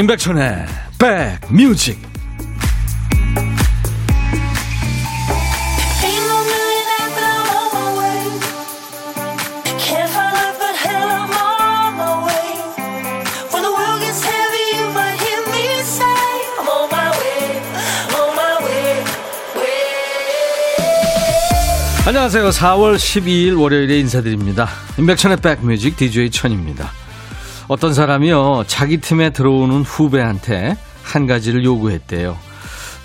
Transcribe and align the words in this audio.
임백천의 0.00 0.64
백뮤직 0.98 2.00
안녕하세요. 22.06 22.48
4월 22.48 22.96
12일 22.96 23.60
월요일에 23.60 23.98
인사드립니다. 24.00 24.66
임백천의 24.98 25.36
백뮤직 25.42 25.98
DJ 25.98 26.30
천입니다. 26.30 26.90
어떤 27.70 27.94
사람이요, 27.94 28.64
자기 28.66 28.96
팀에 28.96 29.30
들어오는 29.30 29.82
후배한테 29.82 30.76
한 31.04 31.28
가지를 31.28 31.64
요구했대요. 31.64 32.36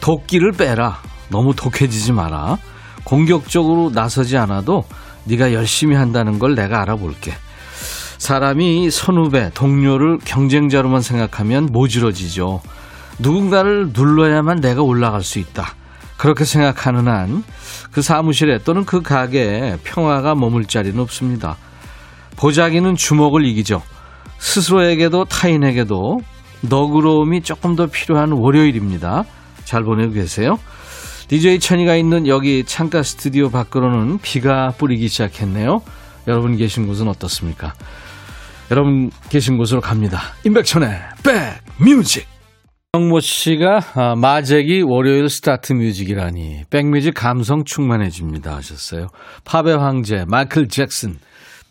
도끼를 0.02 0.54
빼라. 0.54 1.04
너무 1.30 1.54
독해지지 1.56 2.14
마라. 2.14 2.58
공격적으로 3.04 3.92
나서지 3.94 4.38
않아도 4.38 4.84
네가 5.26 5.54
열심히 5.54 5.96
한다는 5.96 6.40
걸 6.40 6.56
내가 6.56 6.82
알아볼게. 6.82 7.34
사람이 8.18 8.90
선후배, 8.90 9.52
동료를 9.54 10.18
경쟁자로만 10.26 11.02
생각하면 11.02 11.68
모질어지죠. 11.72 12.62
누군가를 13.20 13.92
눌러야만 13.94 14.62
내가 14.62 14.82
올라갈 14.82 15.22
수 15.22 15.38
있다. 15.38 15.76
그렇게 16.18 16.44
생각하는 16.44 17.08
한 17.08 17.44
그 17.92 18.02
사무실에 18.02 18.58
또는 18.64 18.84
그 18.84 19.04
가게에 19.04 19.78
평화가 19.84 20.34
머물 20.34 20.66
자리는 20.66 21.00
없습니다. 21.00 21.56
보자기는 22.36 22.96
주먹을 22.96 23.46
이기죠. 23.46 23.84
스스로에게도 24.46 25.26
타인에게도 25.26 26.20
너그러움이 26.62 27.42
조금 27.42 27.76
더 27.76 27.88
필요한 27.88 28.32
월요일입니다. 28.32 29.26
잘 29.66 29.84
보내고 29.84 30.14
계세요? 30.14 30.60
DJ 31.28 31.60
천이가 31.60 31.96
있는 31.96 32.28
여기 32.28 32.64
창가 32.64 33.02
스튜디오 33.02 33.50
밖으로는 33.50 34.20
비가 34.20 34.70
뿌리기 34.78 35.08
시작했네요. 35.08 35.82
여러분 36.28 36.58
계신 36.58 36.86
곳은 36.86 37.08
어떻습니까? 37.08 37.74
여러분 38.70 39.10
계신 39.30 39.58
곳으로 39.58 39.82
갑니다. 39.82 40.22
임백천의 40.46 40.92
백뮤직 41.80 42.28
정모 42.94 43.22
씨가 43.22 43.82
아, 43.96 44.16
마제기 44.16 44.84
월요일 44.84 45.28
start 45.28 45.74
music이라니 45.74 46.66
백뮤직 46.70 47.16
감성 47.16 47.64
충만해집니다 47.66 48.56
하셨어요. 48.56 49.08
팝의 49.44 49.78
황제 49.78 50.24
마이클 50.28 50.68
잭슨 50.68 51.18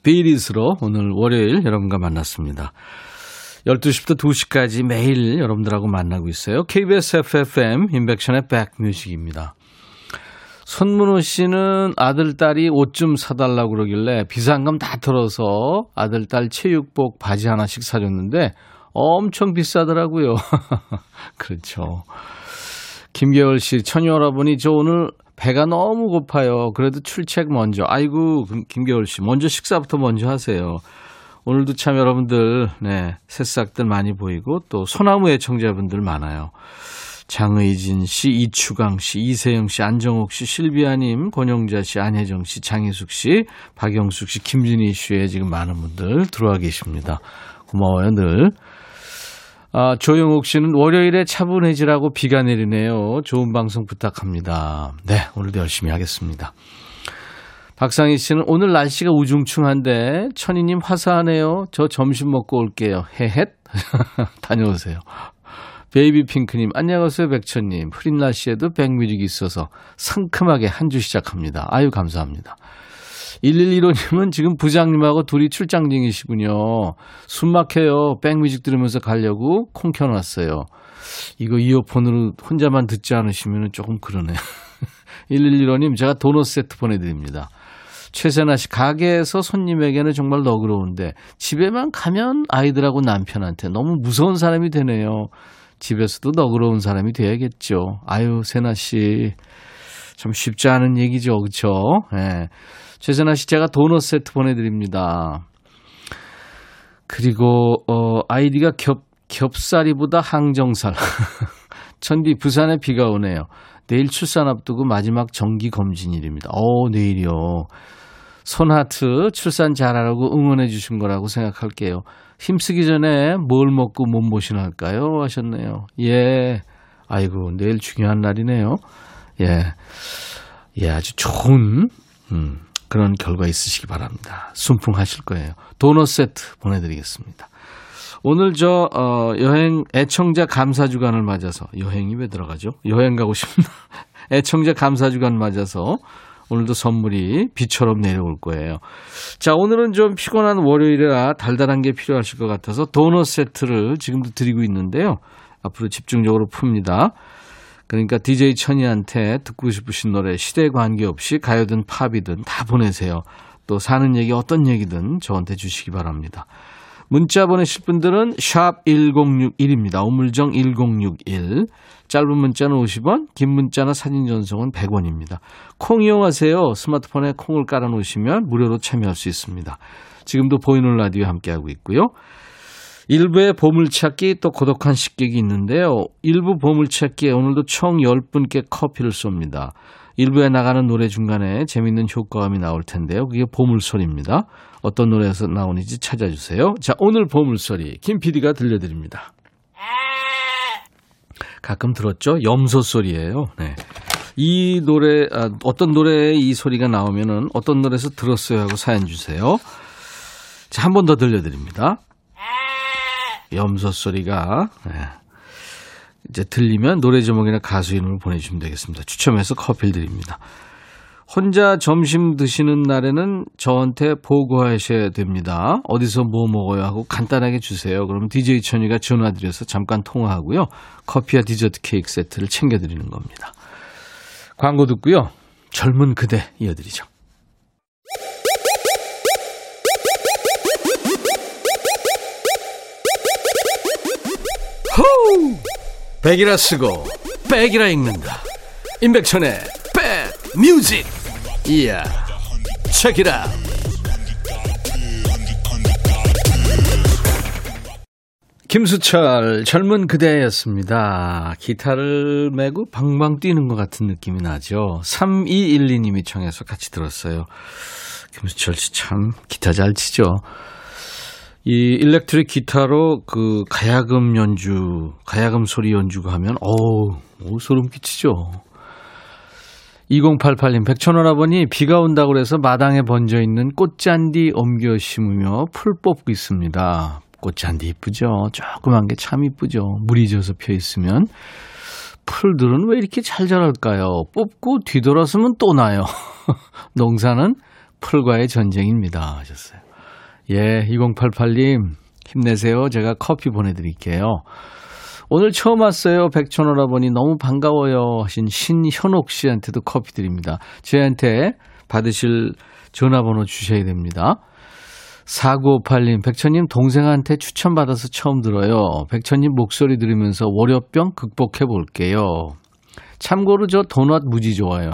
비리스로 0.04 0.76
오늘 0.80 1.10
월요일 1.10 1.64
여러분과 1.64 1.98
만났습니다. 1.98 2.72
12시부터 3.66 4.16
2시까지 4.18 4.84
매일 4.84 5.38
여러분들하고 5.38 5.88
만나고 5.88 6.28
있어요. 6.28 6.64
KBS 6.64 7.16
FFM 7.18 7.86
인백션의 7.90 8.42
백뮤직입니다. 8.48 9.54
손문호 10.66 11.20
씨는 11.20 11.92
아들, 11.96 12.36
딸이 12.36 12.68
옷 12.70 12.94
좀 12.94 13.16
사달라고 13.16 13.70
그러길래 13.70 14.24
비상금 14.28 14.78
다 14.78 14.98
털어서 14.98 15.86
아들, 15.94 16.26
딸 16.26 16.48
체육복 16.48 17.18
바지 17.18 17.48
하나씩 17.48 17.82
사줬는데 17.82 18.52
엄청 18.92 19.54
비싸더라고요. 19.54 20.34
그렇죠. 21.38 22.04
김계월 23.12 23.58
씨, 23.58 23.82
천이 23.82 24.06
여러분이 24.06 24.58
저 24.58 24.70
오늘 24.70 25.10
배가 25.36 25.66
너무 25.66 26.08
고파요. 26.08 26.72
그래도 26.72 27.00
출첵 27.00 27.48
먼저. 27.48 27.84
아이고, 27.86 28.46
김계월 28.68 29.06
씨, 29.06 29.20
먼저 29.20 29.48
식사부터 29.48 29.98
먼저 29.98 30.28
하세요. 30.28 30.78
오늘도 31.44 31.74
참 31.74 31.96
여러분들, 31.98 32.68
네, 32.80 33.16
새싹들 33.28 33.84
많이 33.84 34.14
보이고 34.14 34.60
또 34.68 34.86
소나무 34.86 35.28
애청자분들 35.30 36.00
많아요. 36.00 36.50
장의진 37.26 38.06
씨, 38.06 38.30
이추강 38.30 38.98
씨, 38.98 39.18
이세영 39.20 39.68
씨, 39.68 39.82
안정옥 39.82 40.30
씨, 40.32 40.46
실비아님, 40.46 41.30
권영자 41.30 41.82
씨, 41.82 41.98
안혜정 41.98 42.44
씨, 42.44 42.60
장희숙 42.60 43.10
씨, 43.10 43.44
박영숙 43.74 44.28
씨, 44.28 44.42
김진희 44.42 44.92
씨에 44.92 45.26
지금 45.26 45.50
많은 45.50 45.74
분들 45.74 46.26
들어와 46.26 46.58
계십니다. 46.58 47.18
고마워요, 47.66 48.10
늘. 48.10 48.50
아, 49.76 49.96
조영옥 49.98 50.46
씨는 50.46 50.72
월요일에 50.76 51.24
차분해지라고 51.24 52.12
비가 52.12 52.42
내리네요. 52.44 53.22
좋은 53.24 53.52
방송 53.52 53.86
부탁합니다. 53.86 54.92
네, 55.04 55.16
오늘도 55.34 55.58
열심히 55.58 55.90
하겠습니다. 55.90 56.52
박상희 57.74 58.16
씨는 58.18 58.44
오늘 58.46 58.72
날씨가 58.72 59.10
우중충한데 59.10 60.28
천희님 60.36 60.78
화사하네요. 60.80 61.64
저 61.72 61.88
점심 61.88 62.30
먹고 62.30 62.56
올게요. 62.58 63.02
헤헷 63.18 63.48
다녀오세요. 64.40 65.00
베이비 65.92 66.24
핑크님 66.26 66.70
안녕하세요 66.74 67.28
백천님 67.28 67.90
흐린 67.92 68.16
날씨에도 68.16 68.70
백뮤직이 68.70 69.22
있어서 69.24 69.68
상큼하게 69.96 70.66
한 70.66 70.88
주 70.88 71.00
시작합니다. 71.00 71.66
아유 71.70 71.90
감사합니다. 71.90 72.56
1115님은 73.44 74.32
지금 74.32 74.56
부장님하고 74.56 75.24
둘이 75.24 75.50
출장 75.50 75.90
중이시군요. 75.90 76.94
숨 77.26 77.52
막혀요. 77.52 78.20
백뮤직 78.22 78.62
들으면서 78.62 79.00
가려고 79.00 79.66
콩 79.72 79.92
켜놨어요. 79.92 80.64
이거 81.38 81.58
이어폰으로 81.58 82.32
혼자만 82.48 82.86
듣지 82.86 83.14
않으시면 83.14 83.72
조금 83.72 83.98
그러네요. 84.00 84.36
1115님, 85.30 85.96
제가 85.96 86.14
도넛 86.14 86.46
세트 86.46 86.78
보내드립니다. 86.78 87.50
최세나 88.12 88.56
씨, 88.56 88.68
가게에서 88.68 89.42
손님에게는 89.42 90.12
정말 90.12 90.42
너그러운데, 90.42 91.12
집에만 91.36 91.90
가면 91.90 92.44
아이들하고 92.48 93.00
남편한테 93.00 93.68
너무 93.68 93.96
무서운 94.00 94.36
사람이 94.36 94.70
되네요. 94.70 95.28
집에서도 95.80 96.30
너그러운 96.30 96.78
사람이 96.78 97.12
돼야겠죠. 97.12 98.00
아유, 98.06 98.42
세나 98.44 98.74
씨. 98.74 99.34
참 100.16 100.32
쉽지 100.32 100.68
않은 100.68 100.98
얘기죠. 100.98 101.40
그쵸? 101.40 102.02
예. 102.12 102.16
네. 102.16 102.48
최선아 102.98 103.34
씨 103.34 103.46
제가 103.46 103.66
도넛 103.66 104.00
세트 104.00 104.32
보내드립니다. 104.32 105.46
그리고 107.06 107.76
어 107.86 108.20
아이디가 108.28 108.72
겹 108.78 109.02
겹살이보다 109.28 110.20
항정살. 110.20 110.94
천디 112.00 112.36
부산에 112.36 112.78
비가 112.78 113.06
오네요. 113.06 113.46
내일 113.86 114.08
출산 114.08 114.48
앞두고 114.48 114.84
마지막 114.84 115.32
정기 115.32 115.70
검진일입니다. 115.70 116.48
어 116.52 116.88
내일이요. 116.90 117.66
손하트 118.44 119.30
출산 119.32 119.74
잘하라고 119.74 120.36
응원해 120.36 120.68
주신 120.68 120.98
거라고 120.98 121.28
생각할게요. 121.28 122.02
힘쓰기 122.38 122.86
전에 122.86 123.36
뭘 123.36 123.70
먹고 123.70 124.06
몸보신 124.06 124.58
할까요? 124.58 125.20
하셨네요. 125.22 125.86
예. 126.00 126.60
아이고 127.08 127.52
내일 127.56 127.78
중요한 127.78 128.20
날이네요. 128.20 128.76
예. 129.40 129.74
예, 130.80 130.90
아주 130.90 131.14
좋은 131.16 131.88
음, 132.32 132.60
그런 132.88 133.14
결과 133.14 133.46
있으시기 133.46 133.86
바랍니다. 133.86 134.50
순풍하실 134.54 135.24
거예요. 135.24 135.52
도넛 135.78 136.08
세트 136.08 136.58
보내드리겠습니다. 136.58 137.48
오늘 138.22 138.54
저 138.54 138.88
어, 138.94 139.34
여행 139.38 139.84
애청자 139.94 140.46
감사 140.46 140.86
주간을 140.86 141.22
맞아서 141.22 141.66
여행이 141.78 142.14
왜 142.14 142.26
들어가죠? 142.26 142.70
여행 142.86 143.16
가고 143.16 143.34
싶나? 143.34 143.68
애청자 144.32 144.72
감사 144.72 145.10
주간 145.10 145.38
맞아서 145.38 145.98
오늘도 146.48 146.72
선물이 146.72 147.48
비처럼 147.54 148.00
내려올 148.00 148.36
거예요. 148.40 148.78
자, 149.38 149.54
오늘은 149.54 149.92
좀 149.92 150.14
피곤한 150.14 150.58
월요일이라 150.58 151.34
달달한 151.34 151.82
게 151.82 151.92
필요하실 151.92 152.38
것 152.38 152.46
같아서 152.46 152.86
도넛 152.86 153.26
세트를 153.26 153.98
지금도 153.98 154.30
드리고 154.30 154.62
있는데요. 154.62 155.18
앞으로 155.62 155.88
집중적으로 155.88 156.46
풉니다. 156.46 157.12
그러니까 157.86 158.18
DJ 158.18 158.54
천이한테 158.54 159.38
듣고 159.44 159.70
싶으신 159.70 160.12
노래 160.12 160.36
시대 160.36 160.68
관계없이 160.68 161.38
가요든 161.38 161.84
팝이든 161.86 162.42
다 162.44 162.64
보내세요. 162.64 163.22
또 163.66 163.78
사는 163.78 164.16
얘기 164.16 164.32
어떤 164.32 164.66
얘기든 164.66 165.20
저한테 165.20 165.54
주시기 165.56 165.90
바랍니다. 165.90 166.46
문자 167.08 167.46
보내실 167.46 167.84
분들은 167.84 168.34
샵 168.38 168.84
1061입니다. 168.84 170.06
우물정 170.06 170.52
1061. 170.52 171.66
짧은 172.08 172.36
문자는 172.36 172.76
50원, 172.76 173.28
긴 173.34 173.50
문자나 173.50 173.94
사진 173.94 174.26
전송은 174.26 174.72
100원입니다. 174.72 175.38
콩 175.78 176.02
이용하세요. 176.02 176.74
스마트폰에 176.74 177.32
콩을 177.36 177.64
깔아 177.66 177.88
놓으시면 177.88 178.46
무료로 178.48 178.78
참여할 178.78 179.14
수 179.14 179.28
있습니다. 179.28 179.78
지금도 180.24 180.58
보이는 180.58 180.96
라디오 180.96 181.26
함께하고 181.26 181.68
있고요. 181.70 182.08
일부의 183.08 183.52
보물찾기 183.52 184.36
또 184.40 184.50
고독한 184.50 184.94
식객이 184.94 185.36
있는데요. 185.38 186.06
일부 186.22 186.56
보물찾기에 186.58 187.32
오늘도 187.32 187.64
총 187.66 187.98
10분께 187.98 188.64
커피를 188.70 189.10
쏩니다. 189.10 189.72
일부에 190.16 190.48
나가는 190.48 190.86
노래 190.86 191.08
중간에 191.08 191.64
재밌는 191.66 192.06
효과음이 192.14 192.58
나올 192.58 192.82
텐데요. 192.82 193.26
그게 193.26 193.44
보물소리입니다. 193.50 194.46
어떤 194.82 195.08
노래에서 195.10 195.46
나오는지 195.48 195.98
찾아주세요. 195.98 196.74
자, 196.80 196.94
오늘 196.98 197.26
보물소리 197.26 197.98
김 198.00 198.20
PD가 198.20 198.52
들려드립니다. 198.52 199.32
가끔 201.62 201.94
들었죠? 201.94 202.38
염소 202.42 202.80
소리예요. 202.82 203.46
네. 203.58 203.74
이 204.36 204.80
노래 204.84 205.26
아, 205.32 205.48
어떤 205.64 205.92
노래에 205.92 206.32
이 206.34 206.52
소리가 206.54 206.88
나오면은 206.88 207.48
어떤 207.54 207.80
노래에서 207.80 208.10
들었어요 208.10 208.60
하고 208.60 208.76
사연 208.76 209.06
주세요. 209.06 209.56
자, 210.70 210.82
한 210.84 210.92
번 210.92 211.06
더 211.06 211.16
들려드립니다. 211.16 211.98
염소 213.56 213.90
소리가 213.90 214.68
네. 214.86 214.92
이제 216.28 216.44
들리면 216.44 217.00
노래 217.00 217.20
제목이나 217.20 217.58
가수 217.58 217.94
이름을 217.94 218.18
보내주시면 218.18 218.60
되겠습니다. 218.60 219.04
추첨해서 219.04 219.54
커피를 219.54 219.92
드립니다. 219.92 220.38
혼자 221.34 221.78
점심 221.78 222.36
드시는 222.36 222.82
날에는 222.82 223.46
저한테 223.56 224.14
보고하셔야 224.14 225.10
됩니다. 225.10 225.80
어디서 225.84 226.22
뭐 226.24 226.46
먹어요 226.48 226.82
하고 226.82 227.04
간단하게 227.04 227.60
주세요. 227.60 228.06
그럼 228.06 228.28
DJ 228.28 228.60
천이가 228.60 228.98
전화드려서 228.98 229.64
잠깐 229.64 230.02
통화하고요. 230.02 230.66
커피와 231.06 231.42
디저트 231.42 231.80
케이크 231.82 232.10
세트를 232.10 232.48
챙겨드리는 232.48 233.08
겁니다. 233.08 233.52
광고 234.56 234.86
듣고요. 234.86 235.30
젊은 235.70 236.14
그대 236.14 236.42
이어드리죠. 236.58 237.04
호우! 244.96 245.56
백이라 246.22 246.56
쓰고 246.56 247.04
백이라 247.50 247.88
읽는다. 247.88 248.40
임백천의 249.00 249.58
백 249.94 250.58
뮤직. 250.60 251.04
이야. 251.66 252.02
책이라. 252.92 253.44
김수철 258.68 259.64
젊은 259.64 260.06
그대였습니다. 260.06 261.54
기타를 261.60 262.50
메고 262.50 262.86
방방 262.90 263.38
뛰는 263.38 263.68
것 263.68 263.76
같은 263.76 264.06
느낌이 264.06 264.40
나죠. 264.42 265.00
3212님이 265.04 266.24
청해서 266.24 266.64
같이 266.64 266.90
들었어요. 266.90 267.44
김수철 268.38 268.74
씨 268.74 268.92
참 268.92 269.32
기타 269.48 269.72
잘 269.72 269.94
치죠. 269.94 270.24
이 271.66 271.72
일렉트릭 271.94 272.46
기타로 272.48 273.22
그 273.26 273.64
가야금 273.70 274.36
연주, 274.36 275.12
가야금 275.24 275.64
소리 275.64 275.92
연주가 275.92 276.32
하면 276.34 276.56
어우, 276.60 277.16
오, 277.46 277.58
소름 277.58 277.88
끼치죠. 277.88 278.50
2088님, 280.10 280.86
백천 280.86 281.26
오라버니 281.26 281.66
비가 281.70 281.98
온다고 282.00 282.28
그래서 282.34 282.58
마당에 282.58 283.00
번져 283.02 283.40
있는 283.40 283.70
꽃잔디 283.70 284.52
옮겨 284.54 284.98
심으며 284.98 285.64
풀 285.72 285.94
뽑고 286.02 286.30
있습니다. 286.30 287.20
꽃잔디 287.40 287.88
이쁘죠? 287.88 288.48
조그만 288.52 289.06
게 289.06 289.14
참 289.16 289.44
이쁘죠? 289.44 289.80
물이 290.06 290.28
져서 290.28 290.54
펴 290.58 290.74
있으면. 290.74 291.26
풀들은 292.26 292.88
왜 292.88 292.98
이렇게 292.98 293.22
잘 293.22 293.46
자랄까요? 293.46 294.24
뽑고 294.34 294.80
뒤돌아서면 294.84 295.54
또 295.58 295.72
나요. 295.72 296.04
농사는 296.94 297.54
풀과의 298.00 298.48
전쟁입니다. 298.48 299.38
하셨어요. 299.38 299.83
예, 300.50 300.86
2088님, 300.88 301.94
힘내세요. 302.26 302.88
제가 302.88 303.14
커피 303.14 303.50
보내드릴게요. 303.50 304.42
오늘 305.30 305.52
처음 305.52 305.80
왔어요. 305.80 306.28
백천오라버니 306.28 307.10
너무 307.10 307.36
반가워요. 307.38 308.20
하신 308.24 308.46
신현옥 308.46 309.30
씨한테도 309.30 309.80
커피 309.80 310.12
드립니다. 310.12 310.58
저한테 310.82 311.52
받으실 311.88 312.52
전화번호 312.92 313.44
주셔야 313.44 313.84
됩니다. 313.84 314.36
4958님, 315.24 316.22
백천님 316.22 316.66
동생한테 316.68 317.36
추천받아서 317.36 318.08
처음 318.08 318.42
들어요. 318.42 319.04
백천님 319.10 319.54
목소리 319.54 319.96
들으면서 319.96 320.46
월요병 320.46 321.12
극복해 321.16 321.64
볼게요. 321.66 322.50
참고로 323.18 323.66
저 323.66 323.82
도넛 323.82 324.24
무지 324.26 324.54
좋아요. 324.54 324.90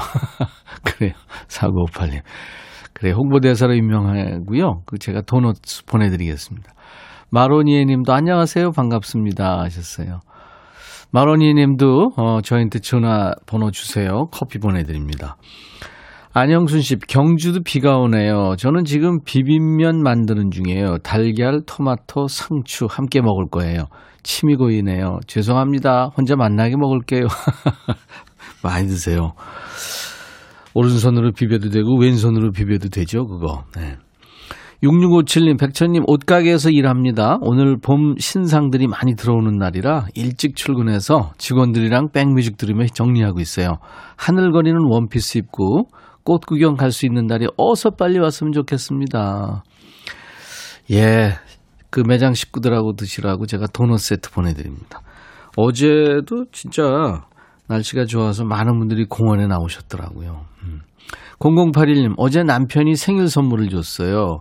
그래요. 0.84 1.14
4958님. 1.48 2.22
그래, 3.00 3.12
홍보대사로 3.12 3.72
임명하고요. 3.76 4.82
그 4.84 4.98
제가 4.98 5.22
도넛 5.22 5.56
보내드리겠습니다. 5.86 6.74
마로니에 7.30 7.86
님도 7.86 8.12
안녕하세요. 8.12 8.72
반갑습니다. 8.72 9.60
하셨어요. 9.60 10.20
마로니에 11.10 11.54
님도, 11.54 12.10
어, 12.18 12.42
저한테 12.42 12.80
전화번호 12.80 13.70
주세요. 13.70 14.26
커피 14.30 14.58
보내드립니다. 14.58 15.38
안영순 16.34 16.82
씨, 16.82 16.96
경주도 16.96 17.60
비가 17.64 17.96
오네요. 17.96 18.56
저는 18.58 18.84
지금 18.84 19.20
비빔면 19.24 20.02
만드는 20.02 20.50
중이에요. 20.50 20.98
달걀, 20.98 21.62
토마토, 21.66 22.28
상추 22.28 22.86
함께 22.86 23.22
먹을 23.22 23.46
거예요. 23.50 23.84
침이 24.22 24.56
고이네요. 24.56 25.20
죄송합니다. 25.26 26.10
혼자 26.14 26.36
만나게 26.36 26.76
먹을게요. 26.76 27.22
많이 28.62 28.88
드세요. 28.88 29.32
오른손으로 30.74 31.32
비벼도 31.32 31.70
되고 31.70 31.98
왼손으로 31.98 32.52
비벼도 32.52 32.88
되죠, 32.88 33.26
그거. 33.26 33.64
네. 33.76 33.96
6657님, 34.82 35.58
백천님, 35.60 36.04
옷가게에서 36.06 36.70
일합니다. 36.70 37.36
오늘 37.42 37.76
봄 37.78 38.14
신상들이 38.18 38.86
많이 38.86 39.14
들어오는 39.14 39.58
날이라 39.58 40.06
일찍 40.14 40.56
출근해서 40.56 41.32
직원들이랑 41.36 42.12
백뮤직 42.12 42.56
들으며 42.56 42.86
정리하고 42.86 43.40
있어요. 43.40 43.76
하늘거리는 44.16 44.78
원피스 44.80 45.36
입고 45.38 45.88
꽃 46.24 46.46
구경 46.46 46.76
갈 46.76 46.92
수 46.92 47.04
있는 47.04 47.26
날이 47.26 47.46
어서 47.58 47.90
빨리 47.90 48.18
왔으면 48.18 48.52
좋겠습니다. 48.52 49.64
예, 50.92 51.34
그 51.90 52.02
매장 52.06 52.32
식구들하고 52.32 52.94
드시라고 52.94 53.44
제가 53.46 53.66
도넛 53.66 53.98
세트 53.98 54.30
보내드립니다. 54.30 55.02
어제도 55.56 56.46
진짜 56.52 57.22
날씨가 57.70 58.04
좋아서 58.04 58.44
많은 58.44 58.78
분들이 58.78 59.04
공원에 59.04 59.46
나오셨더라고요. 59.46 60.44
음. 60.64 60.80
0081님, 61.38 62.14
어제 62.18 62.42
남편이 62.42 62.96
생일 62.96 63.28
선물을 63.28 63.68
줬어요. 63.70 64.40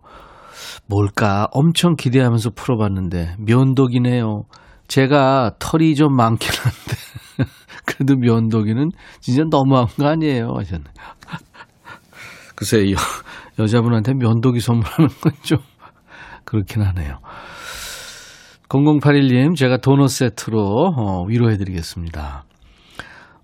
뭘까 0.87 1.47
엄청 1.51 1.95
기대하면서 1.95 2.51
풀어봤는데 2.55 3.35
면도기네요. 3.39 4.43
제가 4.87 5.51
털이 5.59 5.95
좀 5.95 6.15
많긴 6.15 6.49
한데 6.49 7.47
그래도 7.85 8.15
면도기는 8.17 8.89
진짜 9.21 9.43
너무한 9.49 9.85
거 9.85 10.07
아니에요 10.07 10.53
하셨네. 10.57 10.83
글쎄 12.55 12.91
여, 12.91 12.95
여자분한테 13.59 14.13
면도기 14.15 14.59
선물하는 14.59 15.07
건 15.21 15.31
좀 15.43 15.59
그렇긴 16.49 16.81
하네요. 16.81 17.19
0081님 18.69 19.55
제가 19.55 19.77
도넛 19.77 20.09
세트로 20.09 20.59
어, 20.95 21.23
위로해드리겠습니다. 21.27 22.45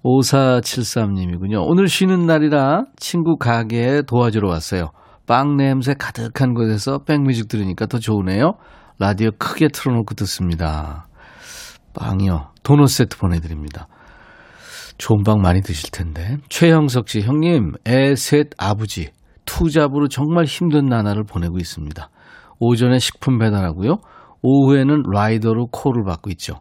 5473님이군요. 0.05 1.65
오늘 1.67 1.87
쉬는 1.87 2.25
날이라 2.27 2.85
친구 2.95 3.37
가게에 3.37 4.03
도와주러 4.03 4.47
왔어요. 4.47 4.91
빵 5.25 5.57
냄새 5.57 5.95
가득한 5.97 6.53
곳에서 6.53 6.99
백뮤직 6.99 7.47
들으니까 7.47 7.87
더 7.87 7.97
좋으네요. 7.97 8.53
라디오 8.99 9.31
크게 9.39 9.69
틀어놓고 9.69 10.13
듣습니다. 10.13 11.07
빵이요. 11.95 12.51
도넛 12.63 12.87
세트 12.89 13.17
보내드립니다. 13.17 13.87
좋은 14.97 15.23
빵 15.23 15.41
많이 15.41 15.61
드실 15.61 15.89
텐데. 15.91 16.37
최형석 16.49 17.09
씨, 17.09 17.21
형님, 17.21 17.73
애 17.87 18.15
셋 18.15 18.49
아버지, 18.57 19.09
투잡으로 19.45 20.07
정말 20.07 20.45
힘든 20.45 20.85
나날을 20.85 21.23
보내고 21.23 21.57
있습니다. 21.57 22.09
오전에 22.59 22.99
식품 22.99 23.39
배달하고요. 23.39 23.97
오후에는 24.41 25.03
라이더로 25.11 25.67
콜을 25.71 26.03
받고 26.05 26.29
있죠. 26.31 26.59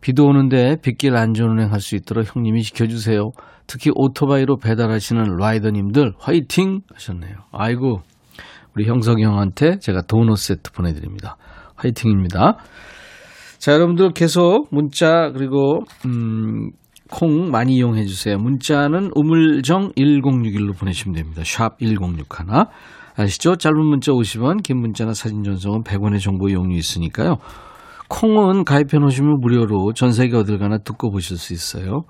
비도 0.00 0.26
오는데 0.26 0.76
빗길 0.82 1.16
안전운행 1.16 1.72
할 1.72 1.80
수 1.80 1.96
있도록 1.96 2.34
형님이 2.34 2.62
지켜주세요. 2.62 3.30
특히 3.66 3.90
오토바이로 3.94 4.56
배달하시는 4.56 5.36
라이더님들 5.38 6.12
화이팅 6.18 6.80
하셨네요. 6.94 7.34
아이고 7.52 8.00
우리 8.74 8.86
형석이 8.86 9.22
형한테 9.22 9.78
제가 9.78 10.02
도넛 10.02 10.38
세트 10.38 10.72
보내드립니다. 10.72 11.36
화이팅입니다. 11.76 12.56
자 13.58 13.72
여러분들 13.72 14.12
계속 14.12 14.68
문자 14.70 15.30
그리고 15.32 15.80
음, 16.06 16.70
콩 17.10 17.50
많이 17.50 17.76
이용해 17.76 18.04
주세요. 18.06 18.36
문자는 18.38 19.10
우물정 19.14 19.92
1061로 19.96 20.78
보내시면 20.78 21.14
됩니다. 21.16 21.42
샵 21.44 21.78
1061. 21.80 22.26
아시죠? 23.16 23.56
짧은 23.56 23.84
문자 23.84 24.12
50원, 24.12 24.62
긴 24.62 24.78
문자나 24.78 25.12
사진 25.12 25.42
전송은 25.42 25.82
100원의 25.82 26.20
정보 26.20 26.48
이용료 26.48 26.76
있으니까요. 26.76 27.38
콩은 28.08 28.64
가입해 28.64 28.98
놓으시면 29.00 29.40
무료로 29.40 29.92
전 29.92 30.12
세계 30.12 30.36
어딜 30.36 30.58
가나 30.58 30.78
듣고 30.78 31.10
보실 31.10 31.36
수 31.36 31.52
있어요. 31.52 32.02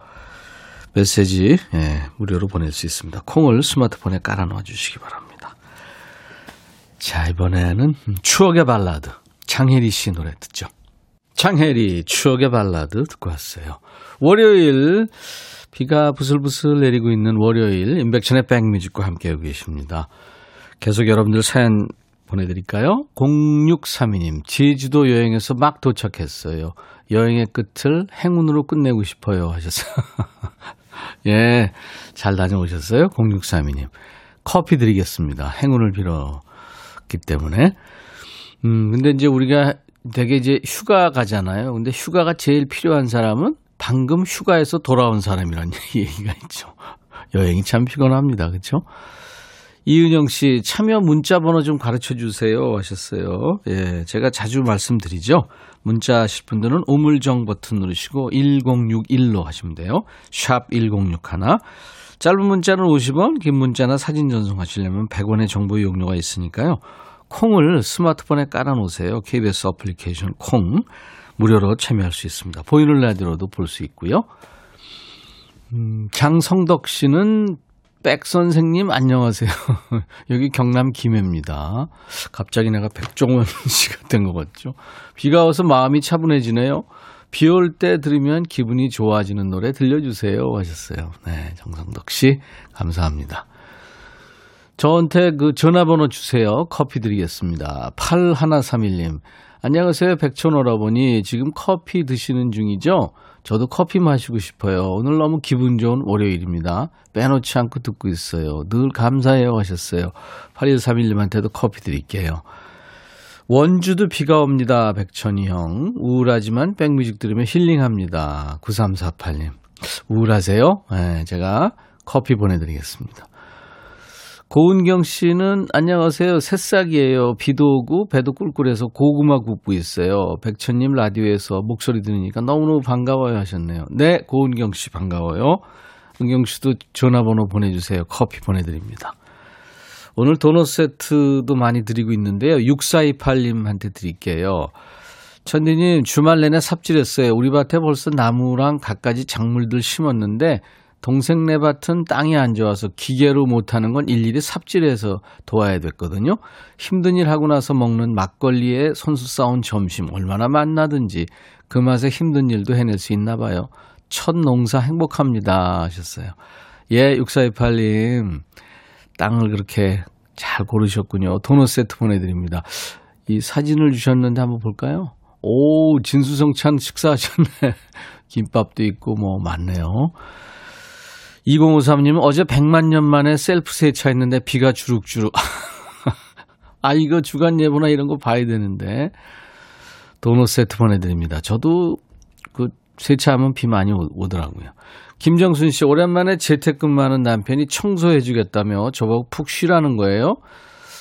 메시지 0.95 1.57
예, 1.75 2.02
무료로 2.17 2.47
보낼 2.47 2.73
수 2.73 2.87
있습니다. 2.87 3.21
콩을 3.26 3.62
스마트폰에 3.62 4.21
깔아 4.23 4.47
놓아 4.47 4.62
주시기 4.62 4.99
바랍니다. 4.99 5.55
자, 6.99 7.28
이번에는 7.28 7.95
추억의 8.23 8.64
발라드 8.64 9.11
장혜리 9.47 9.90
씨 9.90 10.11
노래 10.12 10.33
듣죠. 10.40 10.67
장혜리 11.35 12.05
추억의 12.05 12.50
발라드 12.50 13.05
듣고 13.05 13.31
왔어요. 13.31 13.78
월요일 14.21 15.07
비가 15.71 16.12
부슬부슬 16.12 16.81
내리고 16.81 17.11
있는 17.11 17.37
월요일 17.38 17.99
임백천의 17.99 18.45
백뮤직과 18.49 19.07
함께하고 19.07 19.43
계십니다. 19.43 20.09
계속 20.81 21.07
여러분들 21.07 21.43
사연 21.43 21.87
보내드릴까요? 22.29 23.05
0632님, 23.15 24.43
제주도 24.47 25.11
여행에서 25.11 25.55
막 25.55 25.81
도착했어요. 25.81 26.73
여행의 27.11 27.47
끝을 27.53 28.07
행운으로 28.13 28.65
끝내고 28.65 29.03
싶어요. 29.03 29.49
하셨어요. 29.49 29.95
예, 31.27 31.73
잘 32.15 32.37
다녀오셨어요? 32.37 33.09
0632님. 33.09 33.89
커피 34.45 34.79
드리겠습니다. 34.79 35.49
행운을 35.49 35.93
빌었기 35.93 37.19
때문에. 37.27 37.75
음, 38.65 38.93
근데 38.93 39.11
이제 39.11 39.27
우리가 39.27 39.75
되게 40.13 40.37
이제 40.37 40.61
휴가 40.65 41.11
가잖아요. 41.11 41.73
근데 41.73 41.91
휴가가 41.91 42.35
제일 42.35 42.67
필요한 42.67 43.07
사람은 43.07 43.57
방금 43.79 44.23
휴가에서 44.23 44.79
돌아온 44.79 45.21
사람이라는 45.21 45.71
얘기가 45.95 46.33
있죠. 46.45 46.75
여행이 47.35 47.63
참 47.63 47.85
피곤합니다. 47.85 48.51
그렇죠? 48.51 48.83
이은영 49.90 50.26
씨 50.26 50.61
참여 50.62 51.00
문자 51.00 51.38
번호 51.38 51.62
좀 51.62 51.78
가르쳐 51.78 52.14
주세요 52.14 52.76
하셨어요. 52.76 53.61
예, 53.68 54.04
제가 54.04 54.28
자주 54.28 54.61
말씀드리죠. 54.61 55.45
문자 55.83 56.21
하실 56.21 56.45
분들은 56.45 56.83
우물정 56.87 57.47
버튼 57.47 57.78
누르시고 57.78 58.28
1061로 58.30 59.45
하시면 59.45 59.75
돼요. 59.75 60.02
샵 60.30 60.68
1061. 60.71 61.57
짧은 62.18 62.47
문자는 62.47 62.85
50원, 62.85 63.40
긴 63.40 63.57
문자나 63.57 63.97
사진 63.97 64.28
전송하시려면 64.28 65.09
100원의 65.09 65.49
정보 65.49 65.78
이용료가 65.78 66.16
있으니까요. 66.16 66.80
콩을 67.28 67.80
스마트폰에 67.83 68.45
깔아 68.50 68.75
놓으세요. 68.75 69.23
KBS 69.23 69.68
어플리케이션 69.68 70.35
콩. 70.38 70.83
무료로 71.37 71.76
참여할 71.76 72.12
수 72.12 72.26
있습니다. 72.26 72.61
보이는 72.66 72.92
라디오로도 73.00 73.47
볼 73.47 73.66
수 73.66 73.85
있고요. 73.85 74.25
음, 75.73 76.09
장성덕 76.12 76.88
씨는 76.88 77.57
백 78.02 78.25
선생님 78.25 78.90
안녕하세요. 78.90 79.50
여기 80.31 80.50
경남 80.50 80.93
김해입니다. 80.93 81.88
갑자기 82.33 82.71
내가 82.71 82.88
백종원 82.88 83.45
씨가 83.67 84.09
된 84.09 84.25
것 84.25 84.33
같죠. 84.35 84.75
비가 85.14 85.45
와서 85.45 85.62
마음이 85.64 86.00
차분해지네요. 86.00 86.85
비 87.31 87.47
올 87.49 87.76
때 87.76 87.99
들으면 88.00 88.43
기분이 88.45 88.88
좋아지는 88.88 89.50
노래 89.50 89.73
들려주세요 89.73 90.40
하셨어요. 90.57 91.11
네, 91.26 91.52
정성덕 91.57 92.11
씨 92.11 92.40
감사합니다. 92.73 93.47
저한테 94.76 95.33
그 95.33 95.52
전화번호 95.55 96.09
주세요. 96.09 96.64
커피 96.71 97.00
드리겠습니다. 97.00 97.90
8131님. 97.97 99.19
안녕하세요. 99.61 100.17
백촌오라버니. 100.17 101.25
지금 101.25 101.50
커피 101.53 102.05
드시는 102.05 102.53
중이죠? 102.53 103.11
저도 103.43 103.67
커피 103.67 103.99
마시고 103.99 104.38
싶어요. 104.38 104.83
오늘 104.93 105.19
너무 105.19 105.41
기분 105.43 105.79
좋은 105.79 106.03
월요일입니다. 106.05 106.91
빼놓지 107.12 107.59
않고 107.59 107.81
듣고 107.81 108.07
있어요. 108.07 108.62
늘 108.69 108.91
감사해요 108.91 109.57
하셨어요. 109.59 110.12
8131님한테도 110.55 111.50
커피 111.53 111.81
드릴게요. 111.81 112.43
원주도 113.49 114.07
비가 114.07 114.38
옵니다. 114.38 114.93
백천이 114.93 115.49
형. 115.49 115.93
우울하지만 115.97 116.77
백뮤직 116.77 117.19
들으면 117.19 117.45
힐링합니다. 117.45 118.61
9348님. 118.62 119.50
우울하세요? 120.09 120.85
네, 120.93 121.25
제가 121.25 121.73
커피 122.05 122.37
보내드리겠습니다. 122.37 123.27
고은경 124.50 125.02
씨는 125.02 125.67
안녕하세요. 125.75 126.40
새싹이에요. 126.40 127.35
비도 127.35 127.64
오고 127.67 128.09
배도 128.09 128.33
꿀꿀해서 128.33 128.87
고구마 128.87 129.40
굽고 129.40 129.75
있어요. 129.75 130.37
백천님 130.43 130.95
라디오에서 130.95 131.61
목소리 131.61 132.00
들으니까 132.00 132.40
너무너무 132.40 132.81
반가워요 132.81 133.37
하셨네요. 133.37 133.85
네, 133.90 134.21
고은경 134.26 134.73
씨 134.73 134.88
반가워요. 134.88 135.59
은경 136.23 136.47
씨도 136.47 136.75
전화번호 136.95 137.47
보내주세요. 137.47 138.05
커피 138.09 138.40
보내드립니다. 138.40 139.12
오늘 140.17 140.38
도넛 140.38 140.67
세트도 140.67 141.55
많이 141.55 141.85
드리고 141.85 142.12
있는데요. 142.12 142.57
6428님한테 142.57 143.93
드릴게요. 143.93 144.69
천디님 145.45 146.05
주말 146.05 146.40
내내 146.40 146.61
삽질했어요. 146.61 147.33
우리 147.35 147.50
밭에 147.50 147.81
벌써 147.81 148.11
나무랑 148.11 148.78
갖가지 148.78 149.26
작물들 149.26 149.83
심었는데 149.83 150.61
동생네 151.00 151.59
밭은 151.59 152.05
땅이 152.09 152.37
안 152.37 152.55
좋아서 152.55 152.88
기계로 152.97 153.47
못하는 153.47 153.93
건 153.93 154.09
일일이 154.09 154.40
삽질해서 154.40 155.21
도와야 155.47 155.78
됐거든요. 155.78 156.37
힘든 156.78 157.17
일 157.17 157.28
하고 157.28 157.47
나서 157.47 157.73
먹는 157.75 158.14
막걸리에 158.14 158.95
손수 158.95 159.28
싸운 159.28 159.62
점심 159.62 160.12
얼마나 160.12 160.49
맛나든지 160.49 161.26
그 161.69 161.78
맛에 161.78 162.09
힘든 162.09 162.50
일도 162.50 162.75
해낼 162.75 162.99
수 162.99 163.12
있나 163.12 163.37
봐요. 163.37 163.69
첫 164.09 164.37
농사 164.37 164.81
행복합니다 164.81 165.83
하셨어요. 165.83 166.33
예, 166.90 167.17
6428님 167.17 168.40
땅을 169.19 169.50
그렇게 169.50 170.02
잘 170.35 170.64
고르셨군요. 170.67 171.40
도넛 171.40 171.69
세트 171.69 171.99
보내드립니다. 171.99 172.62
이 173.28 173.40
사진을 173.40 173.93
주셨는데 173.93 174.40
한번 174.40 174.59
볼까요? 174.59 175.12
오, 175.43 176.00
진수성찬 176.00 176.78
식사하셨네. 176.78 177.75
김밥도 178.28 178.83
있고 178.85 179.14
뭐 179.14 179.38
많네요. 179.38 180.12
2053님은 181.49 182.19
어제 182.21 182.45
100만 182.45 182.88
년 182.88 183.09
만에 183.09 183.37
셀프 183.37 183.73
세차했는데 183.73 184.40
비가 184.40 184.73
주룩주룩. 184.73 185.33
아, 186.83 186.95
이거 186.95 187.23
주간 187.23 187.61
예보나 187.61 187.88
이런 187.88 188.07
거 188.07 188.17
봐야 188.17 188.45
되는데. 188.45 189.11
도넛 190.21 190.49
세트 190.49 190.76
보내드립니다. 190.76 191.40
저도 191.40 191.97
그 192.52 192.69
세차하면 192.99 193.55
비 193.55 193.67
많이 193.67 193.93
오더라고요. 193.93 194.71
김정순 195.19 195.71
씨, 195.71 195.85
오랜만에 195.85 196.37
재택근무하는 196.37 197.23
남편이 197.23 197.67
청소해주겠다며 197.69 198.90
저보고 198.93 199.28
푹 199.31 199.49
쉬라는 199.49 199.97
거예요. 199.97 200.37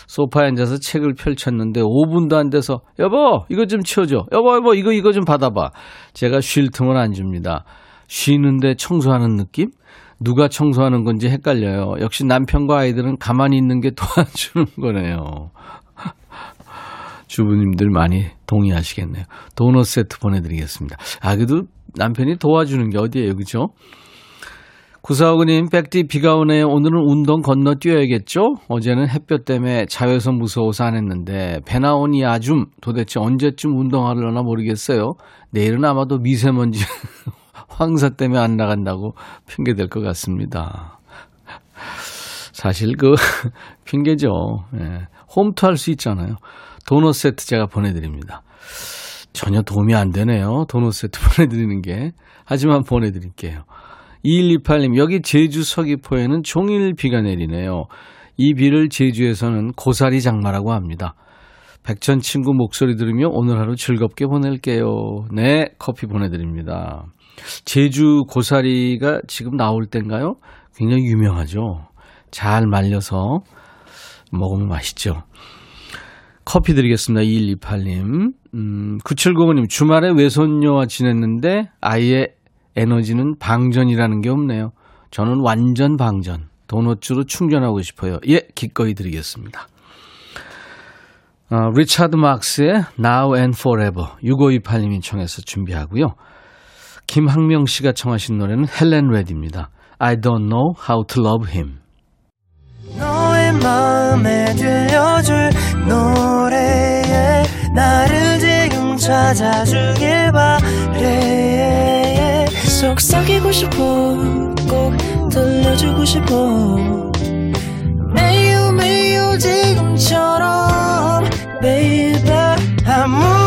소파에 0.08 0.48
앉아서 0.48 0.78
책을 0.78 1.16
펼쳤는데 1.16 1.82
5분도 1.82 2.36
안 2.36 2.50
돼서 2.50 2.80
여보 2.98 3.44
이거 3.50 3.66
좀 3.66 3.84
치워줘 3.84 4.28
여보 4.32 4.56
여보 4.56 4.74
이거 4.74 4.94
이거 4.94 5.12
좀 5.12 5.26
받아봐 5.26 5.72
제가 6.14 6.40
쉴 6.40 6.70
틈을 6.70 6.96
안 6.96 7.12
줍니다 7.12 7.66
쉬는데 8.08 8.76
청소하는 8.76 9.36
느낌 9.36 9.72
누가 10.20 10.48
청소하는 10.48 11.04
건지 11.04 11.30
헷갈려요. 11.30 11.96
역시 12.00 12.26
남편과 12.26 12.78
아이들은 12.80 13.18
가만히 13.18 13.58
있는 13.58 13.82
게 13.82 13.92
도와주는 13.96 14.66
거네요. 14.82 15.52
주부님들 17.28 17.90
많이 17.90 18.26
동의하시겠네요. 18.48 19.26
도넛 19.56 19.86
세트 19.86 20.20
보내드리겠습니다. 20.20 20.98
아, 21.22 21.36
그래도 21.36 21.64
남편이 21.96 22.38
도와주는 22.38 22.90
게 22.90 22.98
어디예요, 22.98 23.36
그죠? 23.36 23.68
구사오그님, 25.02 25.70
백디 25.70 26.08
비가 26.08 26.36
오네요. 26.36 26.66
오늘은 26.68 27.00
운동 27.08 27.42
건너 27.42 27.76
뛰어야겠죠? 27.76 28.56
어제는 28.68 29.08
햇볕 29.08 29.46
때문에 29.46 29.86
자외선 29.86 30.36
무서워서 30.38 30.84
안 30.84 30.96
했는데, 30.98 31.62
배 31.66 31.80
나 31.80 31.94
오니 31.96 32.26
아줌 32.26 32.66
도대체 32.82 33.18
언제쯤 33.20 33.78
운동하려나 33.80 34.42
모르겠어요. 34.42 35.14
내일은 35.52 35.86
아마도 35.86 36.18
미세먼지 36.18 36.84
황사 37.78 38.10
때문에 38.10 38.40
안 38.40 38.56
나간다고 38.58 39.14
핑계댈 39.48 39.88
것 39.88 40.02
같습니다. 40.02 41.00
사실 42.52 42.96
그 42.98 43.14
핑계죠. 43.86 44.30
예. 44.80 45.08
홈트 45.36 45.64
할 45.64 45.78
수 45.78 45.92
있잖아요. 45.92 46.36
도넛 46.88 47.14
세트 47.14 47.46
제가 47.46 47.68
보내드립니다. 47.68 48.42
전혀 49.32 49.62
도움이 49.62 49.94
안 49.94 50.10
되네요. 50.12 50.66
도넛 50.68 50.94
세트 50.94 51.20
보내드리는 51.38 51.82
게. 51.82 52.12
하지만 52.46 52.84
보내드릴게요. 52.84 53.64
2128님, 54.26 54.98
여기 54.98 55.22
제주 55.22 55.64
서귀포에는 55.64 56.42
종일 56.44 56.94
비가 56.96 57.22
내리네요. 57.22 57.84
이 58.38 58.54
비를 58.56 58.90
제주에서는 58.90 59.74
고사리 59.74 60.22
장마라고 60.22 60.72
합니다. 60.74 61.14
백천 61.84 62.20
친구 62.20 62.54
목소리 62.54 62.96
들으며 62.96 63.28
오늘 63.30 63.60
하루 63.60 63.76
즐겁게 63.76 64.26
보낼게요. 64.26 65.28
네, 65.32 65.70
커피 65.78 66.08
보내드립니다. 66.08 67.06
제주 67.66 68.24
고사리가 68.30 69.22
지금 69.28 69.56
나올 69.56 69.86
때인가요? 69.86 70.36
굉장히 70.76 71.06
유명하죠. 71.06 71.88
잘 72.32 72.68
말려서 72.68 73.40
먹으면 74.32 74.68
맛있죠. 74.68 75.24
커피 76.46 76.74
드리겠습니다. 76.74 77.24
2128님. 77.24 78.34
음, 78.54 78.98
9705님, 79.00 79.70
주말에 79.70 80.12
외손녀와 80.16 80.86
지냈는데 80.86 81.70
아이의 81.82 82.30
에너지는 82.76 83.38
방전이라는 83.40 84.22
게 84.22 84.30
없네요. 84.30 84.72
저는 85.12 85.42
완전 85.42 85.98
방전. 85.98 86.48
도넛주로 86.68 87.24
충전하고 87.24 87.82
싶어요. 87.82 88.20
예, 88.28 88.42
기꺼이 88.56 88.94
드리겠습니다. 88.94 89.68
어, 91.50 91.70
리차드 91.74 92.18
막스의 92.18 92.84
Now 93.00 93.36
and 93.36 93.58
Forever 93.58 94.10
6528님이 94.22 95.02
청해서 95.02 95.42
준비하고요. 95.42 96.16
김학명 97.08 97.66
씨가 97.66 97.94
청하신 97.94 98.38
노래는 98.38 98.66
헬렌 98.80 99.08
레디입니다. 99.10 99.70
I 99.98 100.16
don't 100.18 100.48
know 100.50 100.74
how 100.88 101.04
to 101.08 101.24
love 101.24 101.52
him. 101.52 101.80
너의 102.98 103.54
마음에 103.54 104.54
들려줄 104.56 105.50
노래에 105.88 107.44
나를 107.74 108.40
지금 108.40 108.96
찾아주길 108.98 110.32
바래 110.32 112.46
속삭이고 112.80 113.52
싶어 113.52 113.78
꼭 114.70 114.96
들려주고 115.30 116.06
싶어 116.06 116.36
매우 118.14 118.72
매우 118.74 119.38
지금처럼 119.38 121.24
baby 121.62 122.32
아무 122.86 123.47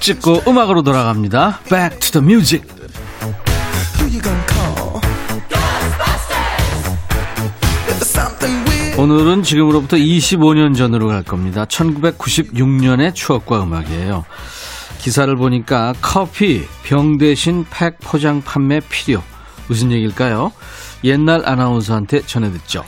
찍고 0.00 0.44
음악으로 0.48 0.82
돌아갑니다. 0.82 1.60
Back 1.68 2.00
to 2.00 2.20
the 2.20 2.24
music. 2.24 2.66
오늘은 8.98 9.42
지금으로부터 9.42 9.96
25년 9.96 10.76
전으로 10.76 11.06
갈 11.08 11.22
겁니다. 11.22 11.64
1996년의 11.64 13.14
추억과 13.14 13.62
음악이에요. 13.62 14.24
기사를 14.98 15.34
보니까 15.36 15.94
커피 16.02 16.66
병 16.82 17.16
대신 17.16 17.64
팩 17.70 17.98
포장 18.00 18.42
판매 18.42 18.80
필요. 18.80 19.22
무슨 19.68 19.90
얘기일까요? 19.92 20.52
옛날 21.04 21.48
아나운서한테 21.48 22.22
전해 22.26 22.50
듣죠. 22.50 22.84